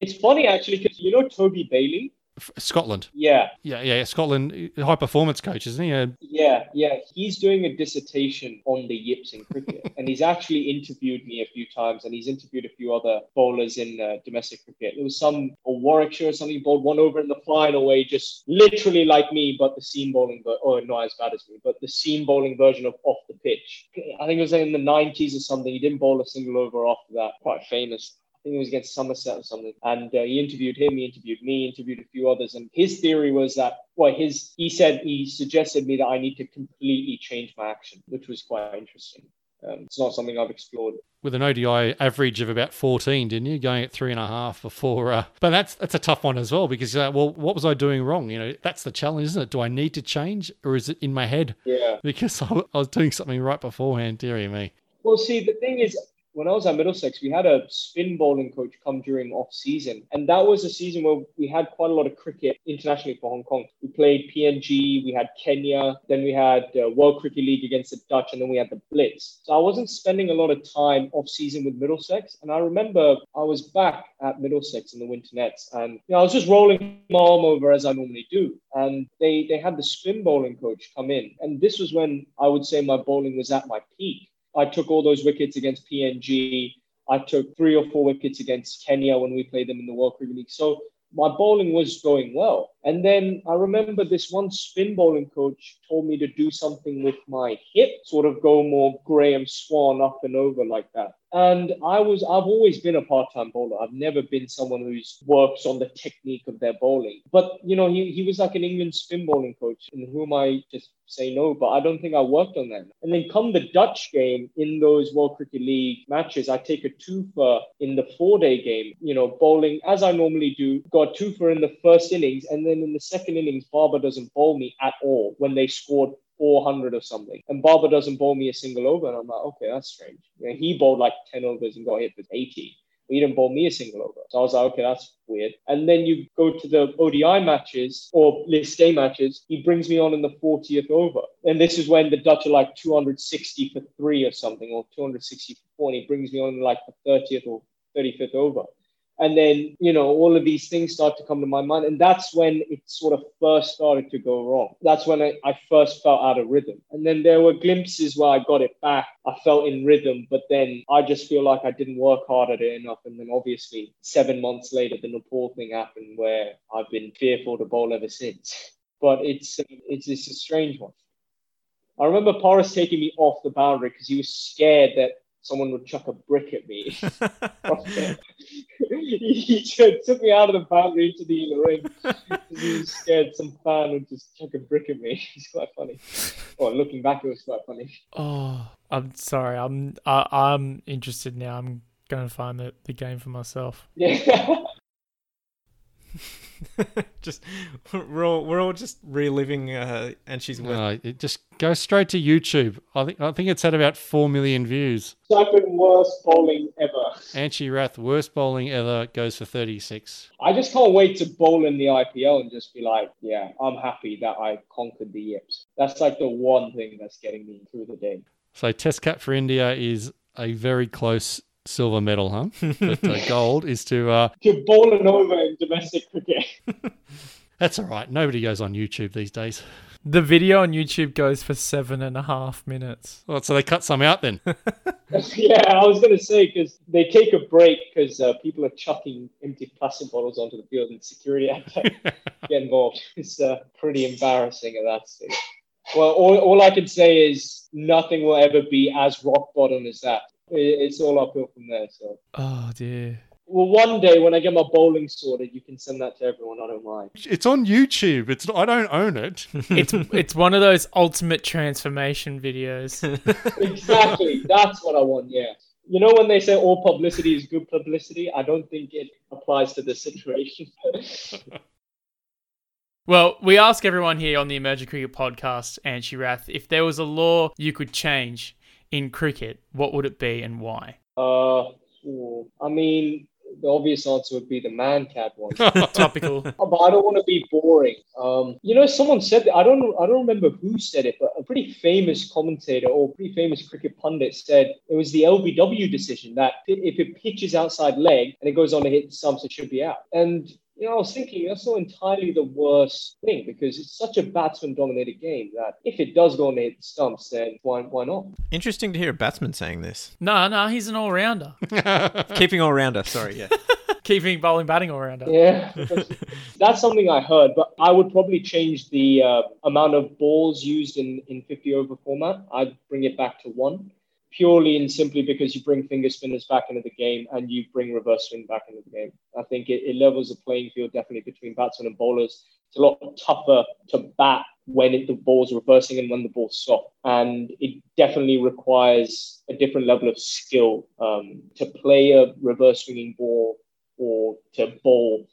It's 0.00 0.14
funny 0.14 0.46
actually 0.46 0.78
because 0.78 0.98
you 0.98 1.10
know 1.10 1.28
Toby 1.28 1.68
Bailey. 1.70 2.14
Scotland. 2.56 3.08
Yeah, 3.12 3.48
Yeah, 3.62 3.82
yeah, 3.82 4.04
Scotland, 4.04 4.70
high 4.78 4.96
performance 4.96 5.40
coach, 5.40 5.66
isn't 5.66 5.84
he? 5.84 5.92
Uh, 5.92 6.06
yeah, 6.20 6.64
yeah. 6.72 6.96
He's 7.14 7.38
doing 7.38 7.66
a 7.66 7.76
dissertation 7.76 8.62
on 8.64 8.88
the 8.88 8.94
yips 8.94 9.34
in 9.34 9.44
cricket, 9.44 9.92
and 9.96 10.08
he's 10.08 10.22
actually 10.22 10.62
interviewed 10.70 11.26
me 11.26 11.42
a 11.42 11.46
few 11.52 11.66
times, 11.66 12.04
and 12.04 12.14
he's 12.14 12.28
interviewed 12.28 12.64
a 12.64 12.76
few 12.76 12.94
other 12.94 13.20
bowlers 13.34 13.76
in 13.76 14.00
uh, 14.00 14.16
domestic 14.24 14.64
cricket. 14.64 14.94
There 14.96 15.04
was 15.04 15.18
some 15.18 15.50
a 15.66 15.72
Warwickshire 15.72 16.30
or 16.30 16.32
something 16.32 16.62
bowled 16.62 16.84
one 16.84 16.98
over 16.98 17.20
in 17.20 17.28
the 17.28 17.42
final 17.46 17.90
he 17.90 18.04
just 18.04 18.44
literally 18.46 19.04
like 19.04 19.32
me, 19.32 19.56
but 19.58 19.74
the 19.76 19.82
seam 19.82 20.12
bowling, 20.12 20.42
but 20.44 20.58
oh, 20.64 20.78
not 20.80 21.04
as 21.04 21.14
bad 21.18 21.34
as 21.34 21.44
me, 21.48 21.58
but 21.62 21.80
the 21.80 21.88
seam 21.88 22.24
bowling 22.24 22.56
version 22.56 22.86
of 22.86 22.94
off 23.04 23.18
the 23.28 23.34
pitch. 23.34 23.88
I 24.20 24.26
think 24.26 24.38
it 24.38 24.42
was 24.42 24.52
in 24.52 24.72
the 24.72 24.78
90s 24.78 25.36
or 25.36 25.40
something. 25.40 25.72
He 25.72 25.78
didn't 25.78 25.98
bowl 25.98 26.20
a 26.22 26.26
single 26.26 26.58
over 26.58 26.86
after 26.86 27.14
that. 27.14 27.32
Quite 27.42 27.64
famous. 27.68 28.19
I 28.40 28.42
think 28.44 28.56
it 28.56 28.58
was 28.58 28.68
against 28.68 28.94
Somerset 28.94 29.36
or 29.36 29.42
something. 29.42 29.74
And 29.82 30.14
uh, 30.14 30.22
he 30.22 30.40
interviewed 30.40 30.78
him, 30.78 30.96
he 30.96 31.04
interviewed 31.04 31.42
me, 31.42 31.66
interviewed 31.68 31.98
a 32.00 32.08
few 32.10 32.30
others. 32.30 32.54
And 32.54 32.70
his 32.72 33.00
theory 33.00 33.32
was 33.32 33.54
that, 33.56 33.74
well, 33.96 34.14
his 34.14 34.54
he 34.56 34.70
said 34.70 35.00
he 35.02 35.28
suggested 35.28 35.86
me 35.86 35.98
that 35.98 36.06
I 36.06 36.18
need 36.18 36.36
to 36.36 36.46
completely 36.46 37.18
change 37.20 37.52
my 37.58 37.68
action, 37.68 38.02
which 38.08 38.28
was 38.28 38.42
quite 38.42 38.74
interesting. 38.74 39.24
Um, 39.62 39.80
it's 39.80 39.98
not 39.98 40.14
something 40.14 40.38
I've 40.38 40.48
explored. 40.50 40.94
with 41.22 41.34
an 41.34 41.42
ODI 41.42 41.94
average 42.00 42.40
of 42.40 42.48
about 42.48 42.72
14, 42.72 43.28
didn't 43.28 43.44
you? 43.44 43.58
Going 43.58 43.84
at 43.84 43.92
three 43.92 44.10
and 44.10 44.18
a 44.18 44.26
half 44.26 44.62
before. 44.62 45.12
Uh, 45.12 45.24
but 45.38 45.50
that's 45.50 45.74
that's 45.74 45.94
a 45.94 45.98
tough 45.98 46.24
one 46.24 46.38
as 46.38 46.50
well 46.50 46.66
because, 46.66 46.96
uh, 46.96 47.10
well, 47.12 47.34
what 47.34 47.54
was 47.54 47.66
I 47.66 47.74
doing 47.74 48.02
wrong? 48.02 48.30
You 48.30 48.38
know, 48.38 48.54
that's 48.62 48.84
the 48.84 48.90
challenge, 48.90 49.26
isn't 49.26 49.42
it? 49.42 49.50
Do 49.50 49.60
I 49.60 49.68
need 49.68 49.90
to 49.94 50.02
change 50.02 50.50
or 50.64 50.76
is 50.76 50.88
it 50.88 50.96
in 51.00 51.12
my 51.12 51.26
head? 51.26 51.56
Yeah. 51.64 51.98
Because 52.02 52.40
I, 52.40 52.46
I 52.72 52.78
was 52.78 52.88
doing 52.88 53.12
something 53.12 53.38
right 53.42 53.60
beforehand, 53.60 54.16
dearie 54.16 54.48
me. 54.48 54.72
Well, 55.02 55.18
see, 55.18 55.44
the 55.44 55.52
thing 55.54 55.80
is, 55.80 55.94
when 56.32 56.48
I 56.48 56.52
was 56.52 56.66
at 56.66 56.76
Middlesex, 56.76 57.20
we 57.22 57.30
had 57.30 57.46
a 57.46 57.62
spin 57.68 58.16
bowling 58.16 58.52
coach 58.52 58.74
come 58.84 59.00
during 59.00 59.32
off 59.32 59.52
season, 59.52 60.02
and 60.12 60.28
that 60.28 60.46
was 60.46 60.64
a 60.64 60.70
season 60.70 61.02
where 61.02 61.22
we 61.36 61.48
had 61.48 61.70
quite 61.70 61.90
a 61.90 61.94
lot 61.94 62.06
of 62.06 62.16
cricket 62.16 62.58
internationally 62.66 63.18
for 63.20 63.30
Hong 63.30 63.42
Kong. 63.42 63.66
We 63.82 63.88
played 63.88 64.30
PNG, 64.34 65.04
we 65.04 65.12
had 65.12 65.28
Kenya, 65.42 65.98
then 66.08 66.22
we 66.22 66.32
had 66.32 66.64
uh, 66.76 66.90
World 66.90 67.20
Cricket 67.20 67.44
League 67.44 67.64
against 67.64 67.90
the 67.90 68.00
Dutch, 68.08 68.32
and 68.32 68.40
then 68.40 68.48
we 68.48 68.56
had 68.56 68.70
the 68.70 68.80
Blitz. 68.90 69.40
So 69.42 69.54
I 69.54 69.58
wasn't 69.58 69.90
spending 69.90 70.30
a 70.30 70.34
lot 70.34 70.50
of 70.50 70.62
time 70.72 71.10
off 71.12 71.28
season 71.28 71.64
with 71.64 71.74
Middlesex, 71.74 72.38
and 72.42 72.52
I 72.52 72.58
remember 72.58 73.16
I 73.34 73.42
was 73.42 73.62
back 73.62 74.04
at 74.22 74.40
Middlesex 74.40 74.92
in 74.92 75.00
the 75.00 75.06
Winter 75.06 75.30
Nets, 75.32 75.70
and 75.72 75.94
you 75.94 76.00
know, 76.08 76.18
I 76.18 76.22
was 76.22 76.32
just 76.32 76.48
rolling 76.48 77.00
my 77.10 77.18
arm 77.18 77.44
over 77.44 77.72
as 77.72 77.84
I 77.84 77.92
normally 77.92 78.26
do, 78.30 78.58
and 78.74 79.06
they 79.18 79.46
they 79.48 79.58
had 79.58 79.76
the 79.76 79.82
spin 79.82 80.22
bowling 80.22 80.56
coach 80.56 80.90
come 80.96 81.10
in, 81.10 81.34
and 81.40 81.60
this 81.60 81.78
was 81.78 81.92
when 81.92 82.26
I 82.38 82.46
would 82.46 82.64
say 82.64 82.80
my 82.80 82.96
bowling 82.96 83.36
was 83.36 83.50
at 83.50 83.66
my 83.66 83.80
peak. 83.98 84.29
I 84.56 84.64
took 84.66 84.90
all 84.90 85.02
those 85.02 85.24
wickets 85.24 85.56
against 85.56 85.88
PNG. 85.90 86.74
I 87.08 87.18
took 87.18 87.56
three 87.56 87.74
or 87.74 87.88
four 87.90 88.04
wickets 88.04 88.40
against 88.40 88.86
Kenya 88.86 89.18
when 89.18 89.34
we 89.34 89.44
played 89.44 89.68
them 89.68 89.78
in 89.78 89.86
the 89.86 89.94
World 89.94 90.14
Cricket 90.16 90.36
League. 90.36 90.50
So 90.50 90.80
my 91.12 91.28
bowling 91.28 91.72
was 91.72 92.00
going 92.02 92.34
well. 92.34 92.70
And 92.84 93.04
then 93.04 93.42
I 93.48 93.54
remember 93.54 94.04
this 94.04 94.30
one 94.30 94.50
spin 94.50 94.94
bowling 94.94 95.30
coach 95.30 95.78
told 95.88 96.06
me 96.06 96.16
to 96.18 96.26
do 96.26 96.50
something 96.50 97.02
with 97.02 97.16
my 97.28 97.58
hip, 97.74 97.90
sort 98.04 98.26
of 98.26 98.40
go 98.42 98.62
more 98.62 99.00
Graeme 99.04 99.46
Swann 99.46 100.00
up 100.00 100.20
and 100.22 100.36
over 100.36 100.64
like 100.64 100.90
that. 100.94 101.12
And 101.32 101.74
I 101.84 102.00
was, 102.00 102.24
I've 102.24 102.50
always 102.54 102.80
been 102.80 102.96
a 102.96 103.02
part-time 103.02 103.50
bowler. 103.50 103.80
I've 103.80 103.92
never 103.92 104.20
been 104.20 104.48
someone 104.48 104.80
who's 104.80 105.22
works 105.26 105.64
on 105.64 105.78
the 105.78 105.88
technique 105.88 106.42
of 106.48 106.58
their 106.58 106.72
bowling. 106.80 107.20
But 107.30 107.52
you 107.64 107.76
know, 107.76 107.88
he, 107.88 108.10
he 108.10 108.24
was 108.24 108.38
like 108.40 108.56
an 108.56 108.64
England 108.64 108.94
spin 108.94 109.26
bowling 109.26 109.54
coach, 109.60 109.88
and 109.92 110.08
whom 110.12 110.32
I 110.32 110.64
just 110.72 110.90
say 111.06 111.32
no? 111.34 111.54
But 111.54 111.68
I 111.68 111.80
don't 111.80 112.00
think 112.00 112.14
I 112.14 112.20
worked 112.20 112.56
on 112.56 112.68
that. 112.70 112.86
And 113.02 113.12
then 113.12 113.28
come 113.30 113.52
the 113.52 113.68
Dutch 113.72 114.10
game 114.12 114.50
in 114.56 114.80
those 114.80 115.14
World 115.14 115.36
Cricket 115.36 115.60
League 115.60 115.98
matches, 116.08 116.48
I 116.48 116.58
take 116.58 116.84
a 116.84 116.88
two 116.88 117.28
for 117.34 117.60
in 117.78 117.94
the 117.94 118.08
four-day 118.18 118.62
game. 118.62 118.94
You 119.00 119.14
know, 119.14 119.28
bowling 119.28 119.78
as 119.86 120.02
I 120.02 120.10
normally 120.10 120.56
do. 120.58 120.82
Got 120.90 121.14
two 121.14 121.32
for 121.34 121.50
in 121.50 121.60
the 121.60 121.76
first 121.80 122.10
innings, 122.10 122.44
and 122.50 122.66
then 122.66 122.69
in 122.70 122.92
the 122.92 123.00
second 123.00 123.36
innings, 123.36 123.64
Babar 123.64 124.00
doesn't 124.00 124.32
bowl 124.34 124.58
me 124.58 124.74
at 124.80 124.94
all 125.02 125.34
when 125.38 125.54
they 125.54 125.66
scored 125.66 126.14
400 126.38 126.94
or 126.94 127.02
something. 127.02 127.42
And 127.48 127.62
Babar 127.62 127.90
doesn't 127.90 128.16
bowl 128.16 128.34
me 128.34 128.48
a 128.48 128.54
single 128.54 128.88
over. 128.88 129.08
And 129.08 129.16
I'm 129.16 129.26
like, 129.26 129.44
okay, 129.44 129.70
that's 129.70 129.88
strange. 129.88 130.20
He 130.38 130.78
bowled 130.78 130.98
like 130.98 131.12
10 131.32 131.44
overs 131.44 131.76
and 131.76 131.84
got 131.84 132.00
hit 132.00 132.12
with 132.16 132.26
80. 132.30 132.76
But 133.06 133.14
he 133.14 133.20
didn't 133.20 133.36
bowl 133.36 133.52
me 133.52 133.66
a 133.66 133.70
single 133.70 134.02
over. 134.02 134.20
So 134.30 134.38
I 134.38 134.42
was 134.42 134.54
like, 134.54 134.72
okay, 134.72 134.82
that's 134.82 135.12
weird. 135.26 135.52
And 135.68 135.88
then 135.88 136.06
you 136.06 136.26
go 136.36 136.58
to 136.58 136.68
the 136.68 136.94
ODI 136.98 137.44
matches 137.44 138.08
or 138.12 138.44
list 138.46 138.78
day 138.78 138.92
matches. 138.92 139.44
He 139.48 139.62
brings 139.62 139.88
me 139.88 139.98
on 139.98 140.14
in 140.14 140.22
the 140.22 140.30
40th 140.42 140.90
over. 140.90 141.20
And 141.44 141.60
this 141.60 141.76
is 141.76 141.88
when 141.88 142.08
the 142.08 142.16
Dutch 142.16 142.46
are 142.46 142.50
like 142.50 142.74
260 142.76 143.72
for 143.74 143.82
three 143.96 144.24
or 144.24 144.32
something, 144.32 144.70
or 144.70 144.86
260 144.94 145.54
for 145.54 145.60
four. 145.76 145.90
And 145.90 146.00
he 146.00 146.06
brings 146.06 146.32
me 146.32 146.40
on 146.40 146.60
like 146.60 146.78
the 146.86 147.10
30th 147.10 147.46
or 147.46 147.62
35th 147.96 148.34
over. 148.34 148.62
And 149.20 149.36
then, 149.36 149.76
you 149.80 149.92
know, 149.92 150.06
all 150.06 150.34
of 150.34 150.46
these 150.46 150.68
things 150.68 150.94
start 150.94 151.18
to 151.18 151.24
come 151.24 151.42
to 151.42 151.46
my 151.46 151.60
mind. 151.60 151.84
And 151.84 152.00
that's 152.00 152.34
when 152.34 152.62
it 152.70 152.80
sort 152.86 153.12
of 153.12 153.22
first 153.38 153.74
started 153.74 154.10
to 154.10 154.18
go 154.18 154.48
wrong. 154.48 154.74
That's 154.80 155.06
when 155.06 155.20
I, 155.20 155.34
I 155.44 155.58
first 155.68 156.02
felt 156.02 156.22
out 156.22 156.38
of 156.38 156.48
rhythm. 156.48 156.80
And 156.90 157.06
then 157.06 157.22
there 157.22 157.42
were 157.42 157.52
glimpses 157.52 158.16
where 158.16 158.30
I 158.30 158.38
got 158.38 158.62
it 158.62 158.80
back. 158.80 159.08
I 159.26 159.34
felt 159.44 159.68
in 159.68 159.84
rhythm, 159.84 160.26
but 160.30 160.44
then 160.48 160.82
I 160.88 161.02
just 161.02 161.28
feel 161.28 161.42
like 161.42 161.60
I 161.64 161.70
didn't 161.70 161.98
work 161.98 162.20
hard 162.26 162.48
at 162.48 162.62
it 162.62 162.80
enough. 162.80 163.00
And 163.04 163.20
then 163.20 163.28
obviously, 163.30 163.92
seven 164.00 164.40
months 164.40 164.72
later, 164.72 164.96
the 165.00 165.12
Nepal 165.12 165.52
thing 165.54 165.72
happened 165.72 166.16
where 166.16 166.54
I've 166.74 166.90
been 166.90 167.12
fearful 167.12 167.58
to 167.58 167.66
bowl 167.66 167.92
ever 167.92 168.08
since. 168.08 168.72
But 169.02 169.18
it's, 169.22 169.58
um, 169.60 169.66
it's, 169.86 170.08
it's 170.08 170.28
a 170.28 170.34
strange 170.34 170.80
one. 170.80 170.92
I 172.00 172.06
remember 172.06 172.40
Paris 172.40 172.72
taking 172.72 173.00
me 173.00 173.12
off 173.18 173.42
the 173.44 173.50
boundary 173.50 173.90
because 173.90 174.08
he 174.08 174.16
was 174.16 174.34
scared 174.34 174.92
that 174.96 175.10
someone 175.42 175.70
would 175.72 175.86
chuck 175.86 176.06
a 176.08 176.12
brick 176.12 176.52
at 176.54 176.68
me. 176.68 176.90
he 178.90 179.62
took 180.04 180.22
me 180.22 180.32
out 180.32 180.54
of 180.54 180.60
the 180.60 180.66
boundary 180.68 181.10
into 181.10 181.24
the 181.24 181.44
inner 181.44 181.62
ring. 181.62 181.82
'cause 182.02 182.14
He 182.60 182.78
was 182.78 182.92
scared 182.92 183.34
some 183.34 183.52
fan 183.64 183.92
would 183.92 184.08
just 184.08 184.36
chuck 184.36 184.50
a 184.54 184.58
brick 184.58 184.88
at 184.90 185.00
me. 185.00 185.22
It's 185.36 185.50
quite 185.50 185.68
funny. 185.76 185.98
Well, 186.58 186.74
looking 186.74 187.02
back, 187.02 187.24
it 187.24 187.28
was 187.28 187.42
quite 187.42 187.60
funny. 187.66 187.92
Oh, 188.16 188.68
I'm 188.90 189.14
sorry. 189.14 189.56
I'm 189.56 189.94
I, 190.04 190.26
I'm 190.30 190.82
interested 190.86 191.36
now. 191.36 191.56
I'm 191.58 191.82
going 192.08 192.28
to 192.28 192.34
find 192.34 192.58
the, 192.58 192.74
the 192.84 192.92
game 192.92 193.18
for 193.18 193.30
myself. 193.30 193.88
Yeah. 193.94 194.64
just 197.22 197.42
we're 197.92 198.24
all 198.24 198.44
we're 198.44 198.60
all 198.60 198.72
just 198.72 198.98
reliving 199.02 199.74
uh, 199.74 200.12
and 200.26 200.42
she's 200.42 200.60
with 200.60 200.76
Uh, 200.76 200.96
it 201.02 201.18
just 201.18 201.40
go 201.58 201.74
straight 201.74 202.08
to 202.10 202.20
YouTube. 202.20 202.78
I 202.94 203.04
think 203.04 203.20
I 203.20 203.32
think 203.32 203.48
it's 203.48 203.62
had 203.62 203.74
about 203.74 203.96
four 203.96 204.28
million 204.28 204.66
views. 204.66 205.16
Second 205.30 205.76
worst 205.76 206.24
bowling 206.24 206.68
ever. 206.80 207.20
Anshy 207.34 207.72
Rath, 207.72 207.98
worst 207.98 208.34
bowling 208.34 208.70
ever, 208.70 209.06
goes 209.12 209.36
for 209.36 209.44
36. 209.44 210.30
I 210.40 210.52
just 210.52 210.72
can't 210.72 210.92
wait 210.92 211.16
to 211.18 211.26
bowl 211.26 211.66
in 211.66 211.78
the 211.78 211.86
IPL 211.86 212.40
and 212.40 212.50
just 212.50 212.74
be 212.74 212.82
like, 212.82 213.10
yeah, 213.20 213.48
I'm 213.60 213.76
happy 213.76 214.18
that 214.20 214.36
I 214.38 214.58
conquered 214.74 215.12
the 215.12 215.20
yips. 215.20 215.66
That's 215.76 216.00
like 216.00 216.18
the 216.18 216.28
one 216.28 216.72
thing 216.72 216.98
that's 217.00 217.18
getting 217.18 217.46
me 217.46 217.62
through 217.70 217.86
the 217.86 217.96
day. 217.96 218.22
So 218.52 218.72
Test 218.72 219.02
Cap 219.02 219.20
for 219.20 219.32
India 219.32 219.72
is 219.74 220.12
a 220.36 220.52
very 220.52 220.86
close 220.86 221.40
silver 221.70 222.00
medal, 222.00 222.30
huh? 222.30 222.74
but 222.80 223.04
uh, 223.04 223.26
gold 223.28 223.64
is 223.64 223.84
to. 223.86 224.10
Uh, 224.10 224.28
To 224.42 224.62
bowl 224.66 224.92
an 224.98 225.06
over 225.06 225.34
in 225.34 225.56
domestic 225.58 226.10
cricket. 226.10 226.44
that's 227.58 227.78
all 227.78 227.86
right. 227.86 228.10
Nobody 228.10 228.40
goes 228.40 228.60
on 228.60 228.74
YouTube 228.74 229.12
these 229.12 229.30
days. 229.30 229.62
The 230.04 230.22
video 230.22 230.62
on 230.62 230.72
YouTube 230.72 231.14
goes 231.14 231.42
for 231.42 231.52
seven 231.52 232.00
and 232.00 232.16
a 232.16 232.22
half 232.22 232.66
minutes. 232.66 233.22
Well, 233.26 233.42
so 233.42 233.52
they 233.52 233.62
cut 233.62 233.84
some 233.84 234.00
out 234.00 234.22
then. 234.22 234.40
yeah, 234.46 235.62
I 235.68 235.84
was 235.86 236.00
going 236.00 236.16
to 236.16 236.24
say 236.24 236.46
because 236.46 236.78
they 236.88 237.04
take 237.10 237.34
a 237.34 237.40
break 237.40 237.78
because 237.94 238.18
uh, 238.18 238.32
people 238.42 238.64
are 238.64 238.70
chucking 238.70 239.28
empty 239.44 239.70
plastic 239.78 240.10
bottles 240.10 240.38
onto 240.38 240.56
the 240.56 240.62
field 240.68 240.90
and 240.90 241.04
security 241.04 241.48
had 241.48 241.66
to 241.74 242.14
get 242.48 242.62
involved. 242.62 242.98
It's 243.16 243.40
uh, 243.40 243.58
pretty 243.78 244.10
embarrassing 244.10 244.74
at 244.76 244.84
that 244.84 245.06
stage. 245.06 245.36
Well, 245.94 246.10
all, 246.12 246.38
all 246.38 246.62
I 246.62 246.70
can 246.70 246.86
say 246.86 247.30
is 247.30 247.68
nothing 247.74 248.24
will 248.24 248.36
ever 248.36 248.62
be 248.70 248.94
as 248.96 249.22
rock 249.22 249.52
bottom 249.54 249.84
as 249.86 250.00
that. 250.00 250.22
It- 250.50 250.80
It's 250.80 251.00
all 251.00 251.18
uphill 251.18 251.48
from 251.54 251.68
there. 251.68 251.86
So, 251.90 252.18
Oh 252.34 252.70
dear. 252.74 253.20
well, 253.46 253.66
one 253.68 254.00
day 254.00 254.18
when 254.20 254.32
I 254.34 254.40
get 254.40 254.52
my 254.52 254.62
bowling 254.72 255.08
sorted, 255.08 255.50
you 255.52 255.60
can 255.60 255.78
send 255.78 256.00
that 256.00 256.16
to 256.18 256.24
everyone. 256.24 256.58
I 256.62 256.66
don't 256.68 256.84
mind. 256.84 257.10
It's 257.14 257.46
on 257.46 257.66
YouTube. 257.66 258.28
It's 258.30 258.48
I 258.48 258.64
don't 258.64 258.88
own 258.92 259.16
it. 259.16 259.46
It's 259.70 259.92
it's 259.92 260.34
one 260.34 260.54
of 260.54 260.60
those 260.60 260.86
ultimate 260.94 261.42
transformation 261.44 262.40
videos. 262.40 262.92
exactly. 263.60 264.42
That's 264.46 264.82
what 264.84 264.94
I 264.96 265.00
want. 265.02 265.26
Yeah. 265.30 265.52
you 265.88 265.98
know 265.98 266.12
when 266.16 266.28
they 266.28 266.38
say 266.40 266.54
all 266.56 266.82
publicity 266.84 267.34
is 267.34 267.46
good 267.46 267.66
publicity, 267.68 268.30
I 268.32 268.42
don't 268.42 268.68
think 268.70 268.90
it 268.92 269.08
applies 269.32 269.72
to 269.74 269.82
this 269.82 270.00
situation. 270.02 270.66
Well, 273.06 273.38
we 273.42 273.58
ask 273.58 273.84
everyone 273.84 274.20
here 274.20 274.38
on 274.38 274.46
the 274.46 274.54
Emerging 274.56 274.86
Cricket 274.86 275.12
podcast, 275.12 275.78
Anshy 275.84 276.16
Rath, 276.16 276.48
if 276.48 276.68
there 276.68 276.84
was 276.84 276.98
a 277.00 277.04
law 277.04 277.50
you 277.56 277.72
could 277.72 277.92
change 277.92 278.56
in 278.90 279.10
cricket, 279.10 279.62
what 279.72 279.92
would 279.92 280.06
it 280.06 280.18
be 280.18 280.42
and 280.42 280.60
why? 280.60 280.96
uh, 281.16 281.68
I 282.62 282.68
mean, 282.68 283.26
the 283.62 283.68
obvious 283.68 284.06
answer 284.06 284.36
would 284.36 284.48
be 284.48 284.60
the 284.60 284.68
Mankad 284.68 285.32
one. 285.36 285.54
Topical. 285.92 286.46
Uh, 286.46 286.52
but 286.66 286.76
I 286.76 286.90
don't 286.90 287.04
want 287.04 287.16
to 287.16 287.24
be 287.24 287.44
boring. 287.50 287.96
Um, 288.18 288.58
you 288.62 288.74
know, 288.74 288.86
someone 288.86 289.20
said 289.20 289.44
that. 289.44 289.54
I 289.54 289.62
don't. 289.62 289.94
I 290.00 290.06
don't 290.06 290.26
remember 290.26 290.50
who 290.50 290.78
said 290.78 291.06
it, 291.06 291.16
but 291.20 291.30
a 291.38 291.42
pretty 291.42 291.72
famous 291.72 292.30
commentator 292.30 292.88
or 292.88 293.12
pretty 293.14 293.34
famous 293.34 293.68
cricket 293.68 293.98
pundit 293.98 294.34
said 294.34 294.74
it 294.88 294.94
was 294.94 295.12
the 295.12 295.22
LBW 295.22 295.90
decision 295.90 296.34
that 296.36 296.54
if 296.66 296.98
it 296.98 297.20
pitches 297.22 297.54
outside 297.54 297.98
leg 297.98 298.36
and 298.40 298.48
it 298.48 298.52
goes 298.52 298.72
on 298.72 298.84
to 298.84 298.90
hit 298.90 299.10
the 299.10 299.14
stumps, 299.14 299.44
it 299.44 299.52
should 299.52 299.70
be 299.70 299.82
out. 299.82 300.04
And 300.12 300.48
you 300.80 300.86
know, 300.88 300.94
I 300.94 300.96
was 300.96 301.12
thinking 301.12 301.46
that's 301.46 301.66
not 301.66 301.76
entirely 301.76 302.32
the 302.32 302.42
worst 302.42 303.18
thing 303.22 303.44
because 303.46 303.78
it's 303.78 303.96
such 303.98 304.16
a 304.16 304.22
batsman-dominated 304.22 305.20
game 305.20 305.50
that 305.54 305.74
if 305.84 306.00
it 306.00 306.14
does 306.14 306.36
go 306.36 306.48
on 306.48 306.56
to 306.56 306.70
the 306.70 306.76
stumps, 306.80 307.28
then 307.28 307.58
why 307.62 307.82
why 307.82 308.06
not? 308.06 308.24
Interesting 308.50 308.90
to 308.94 308.98
hear 308.98 309.10
a 309.10 309.12
batsman 309.12 309.52
saying 309.52 309.82
this. 309.82 310.16
No, 310.20 310.48
no, 310.48 310.68
he's 310.68 310.88
an 310.88 310.96
all 310.96 311.12
rounder. 311.12 311.54
Keeping 312.34 312.62
all 312.62 312.72
rounder. 312.72 313.02
Sorry, 313.04 313.38
yeah. 313.38 313.48
Keeping 314.04 314.40
bowling, 314.40 314.64
batting 314.64 314.90
all 314.90 315.00
rounder. 315.00 315.26
Yeah, 315.28 315.70
that's 316.58 316.80
something 316.80 317.10
I 317.10 317.20
heard, 317.20 317.50
but 317.54 317.74
I 317.78 317.92
would 317.92 318.10
probably 318.10 318.40
change 318.40 318.88
the 318.88 319.22
uh, 319.22 319.42
amount 319.64 319.94
of 319.94 320.18
balls 320.18 320.64
used 320.64 320.96
in, 320.96 321.20
in 321.28 321.42
50 321.42 321.74
over 321.74 321.96
format. 322.04 322.40
I'd 322.54 322.74
bring 322.88 323.04
it 323.04 323.18
back 323.18 323.42
to 323.42 323.50
one, 323.50 323.90
purely 324.30 324.76
and 324.76 324.90
simply 324.90 325.22
because 325.22 325.54
you 325.54 325.62
bring 325.62 325.86
finger 325.88 326.08
spinners 326.08 326.46
back 326.46 326.64
into 326.68 326.82
the 326.82 326.90
game 326.90 327.26
and 327.32 327.50
you 327.50 327.64
bring 327.72 327.92
reverse 327.92 328.28
swing 328.28 328.46
back 328.46 328.62
into 328.68 328.82
the 328.84 328.90
game. 328.90 329.12
I 329.38 329.42
think 329.44 329.68
it, 329.68 329.82
it 329.84 329.96
levels 329.96 330.28
the 330.28 330.36
playing 330.36 330.70
field 330.74 330.92
definitely 330.92 331.30
between 331.30 331.54
batsmen 331.54 331.88
and 331.88 331.98
bowlers. 331.98 332.44
It's 332.68 332.76
a 332.76 332.82
lot 332.82 332.98
tougher 333.24 333.64
to 333.88 334.10
bat 334.16 334.44
when 334.66 334.94
it, 334.94 335.06
the 335.08 335.14
ball's 335.14 335.52
reversing 335.52 335.98
and 335.98 336.08
when 336.10 336.22
the 336.22 336.28
ball's 336.28 336.64
soft. 336.64 336.94
And 337.04 337.50
it 337.58 337.82
definitely 337.96 338.40
requires 338.40 339.42
a 339.48 339.54
different 339.54 339.86
level 339.86 340.08
of 340.08 340.18
skill 340.18 340.86
um, 341.00 341.42
to 341.56 341.66
play 341.66 342.12
a 342.12 342.32
reverse 342.40 342.84
swinging 342.84 343.16
ball 343.18 343.58
or 343.96 344.36
to 344.54 344.78
bowl 344.84 345.28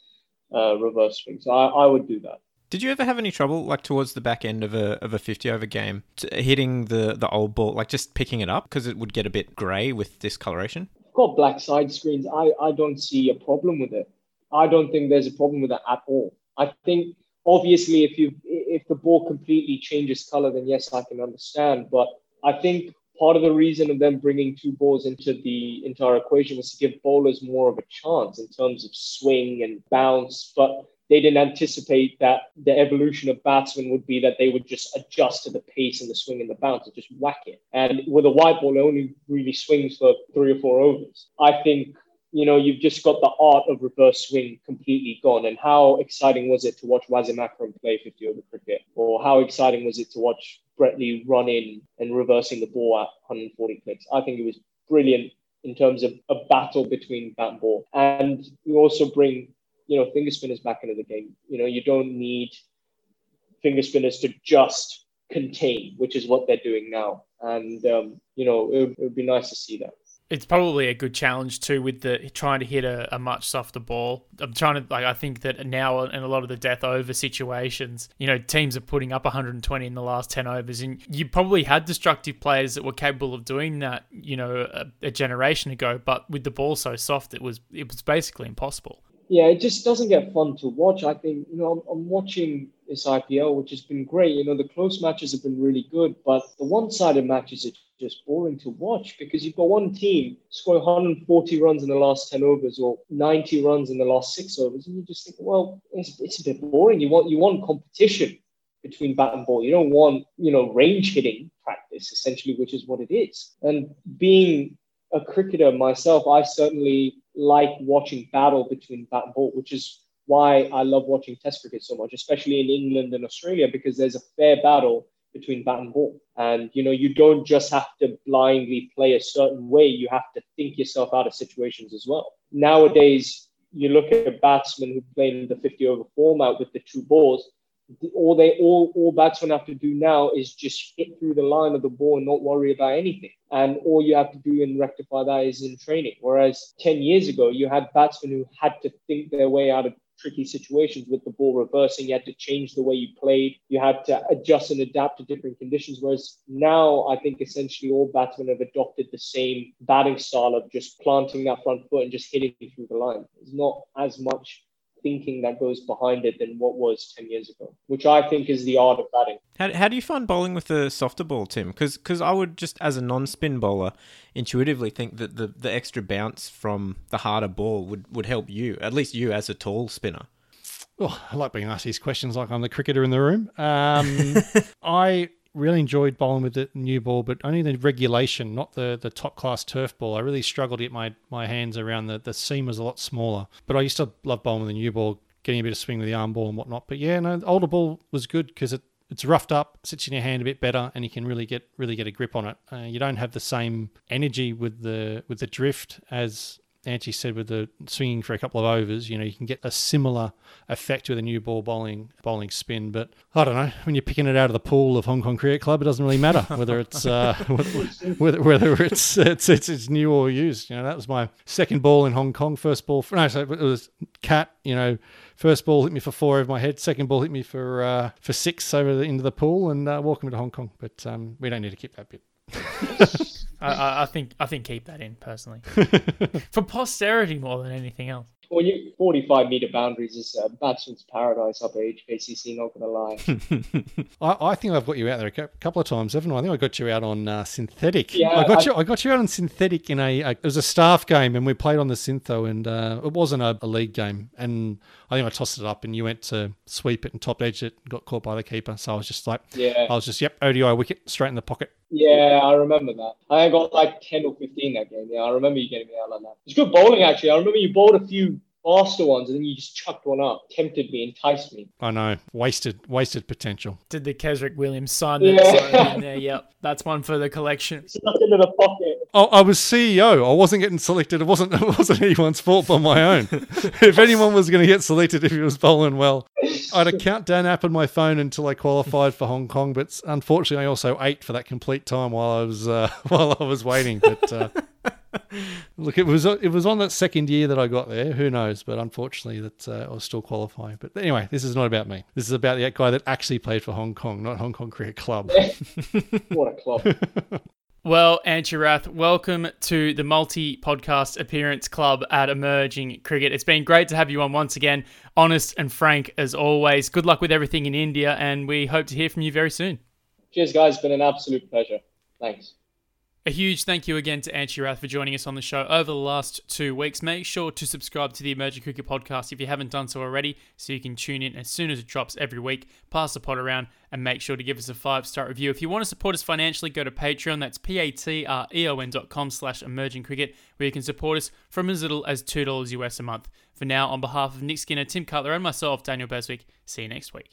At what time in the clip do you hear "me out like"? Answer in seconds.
265.87-266.21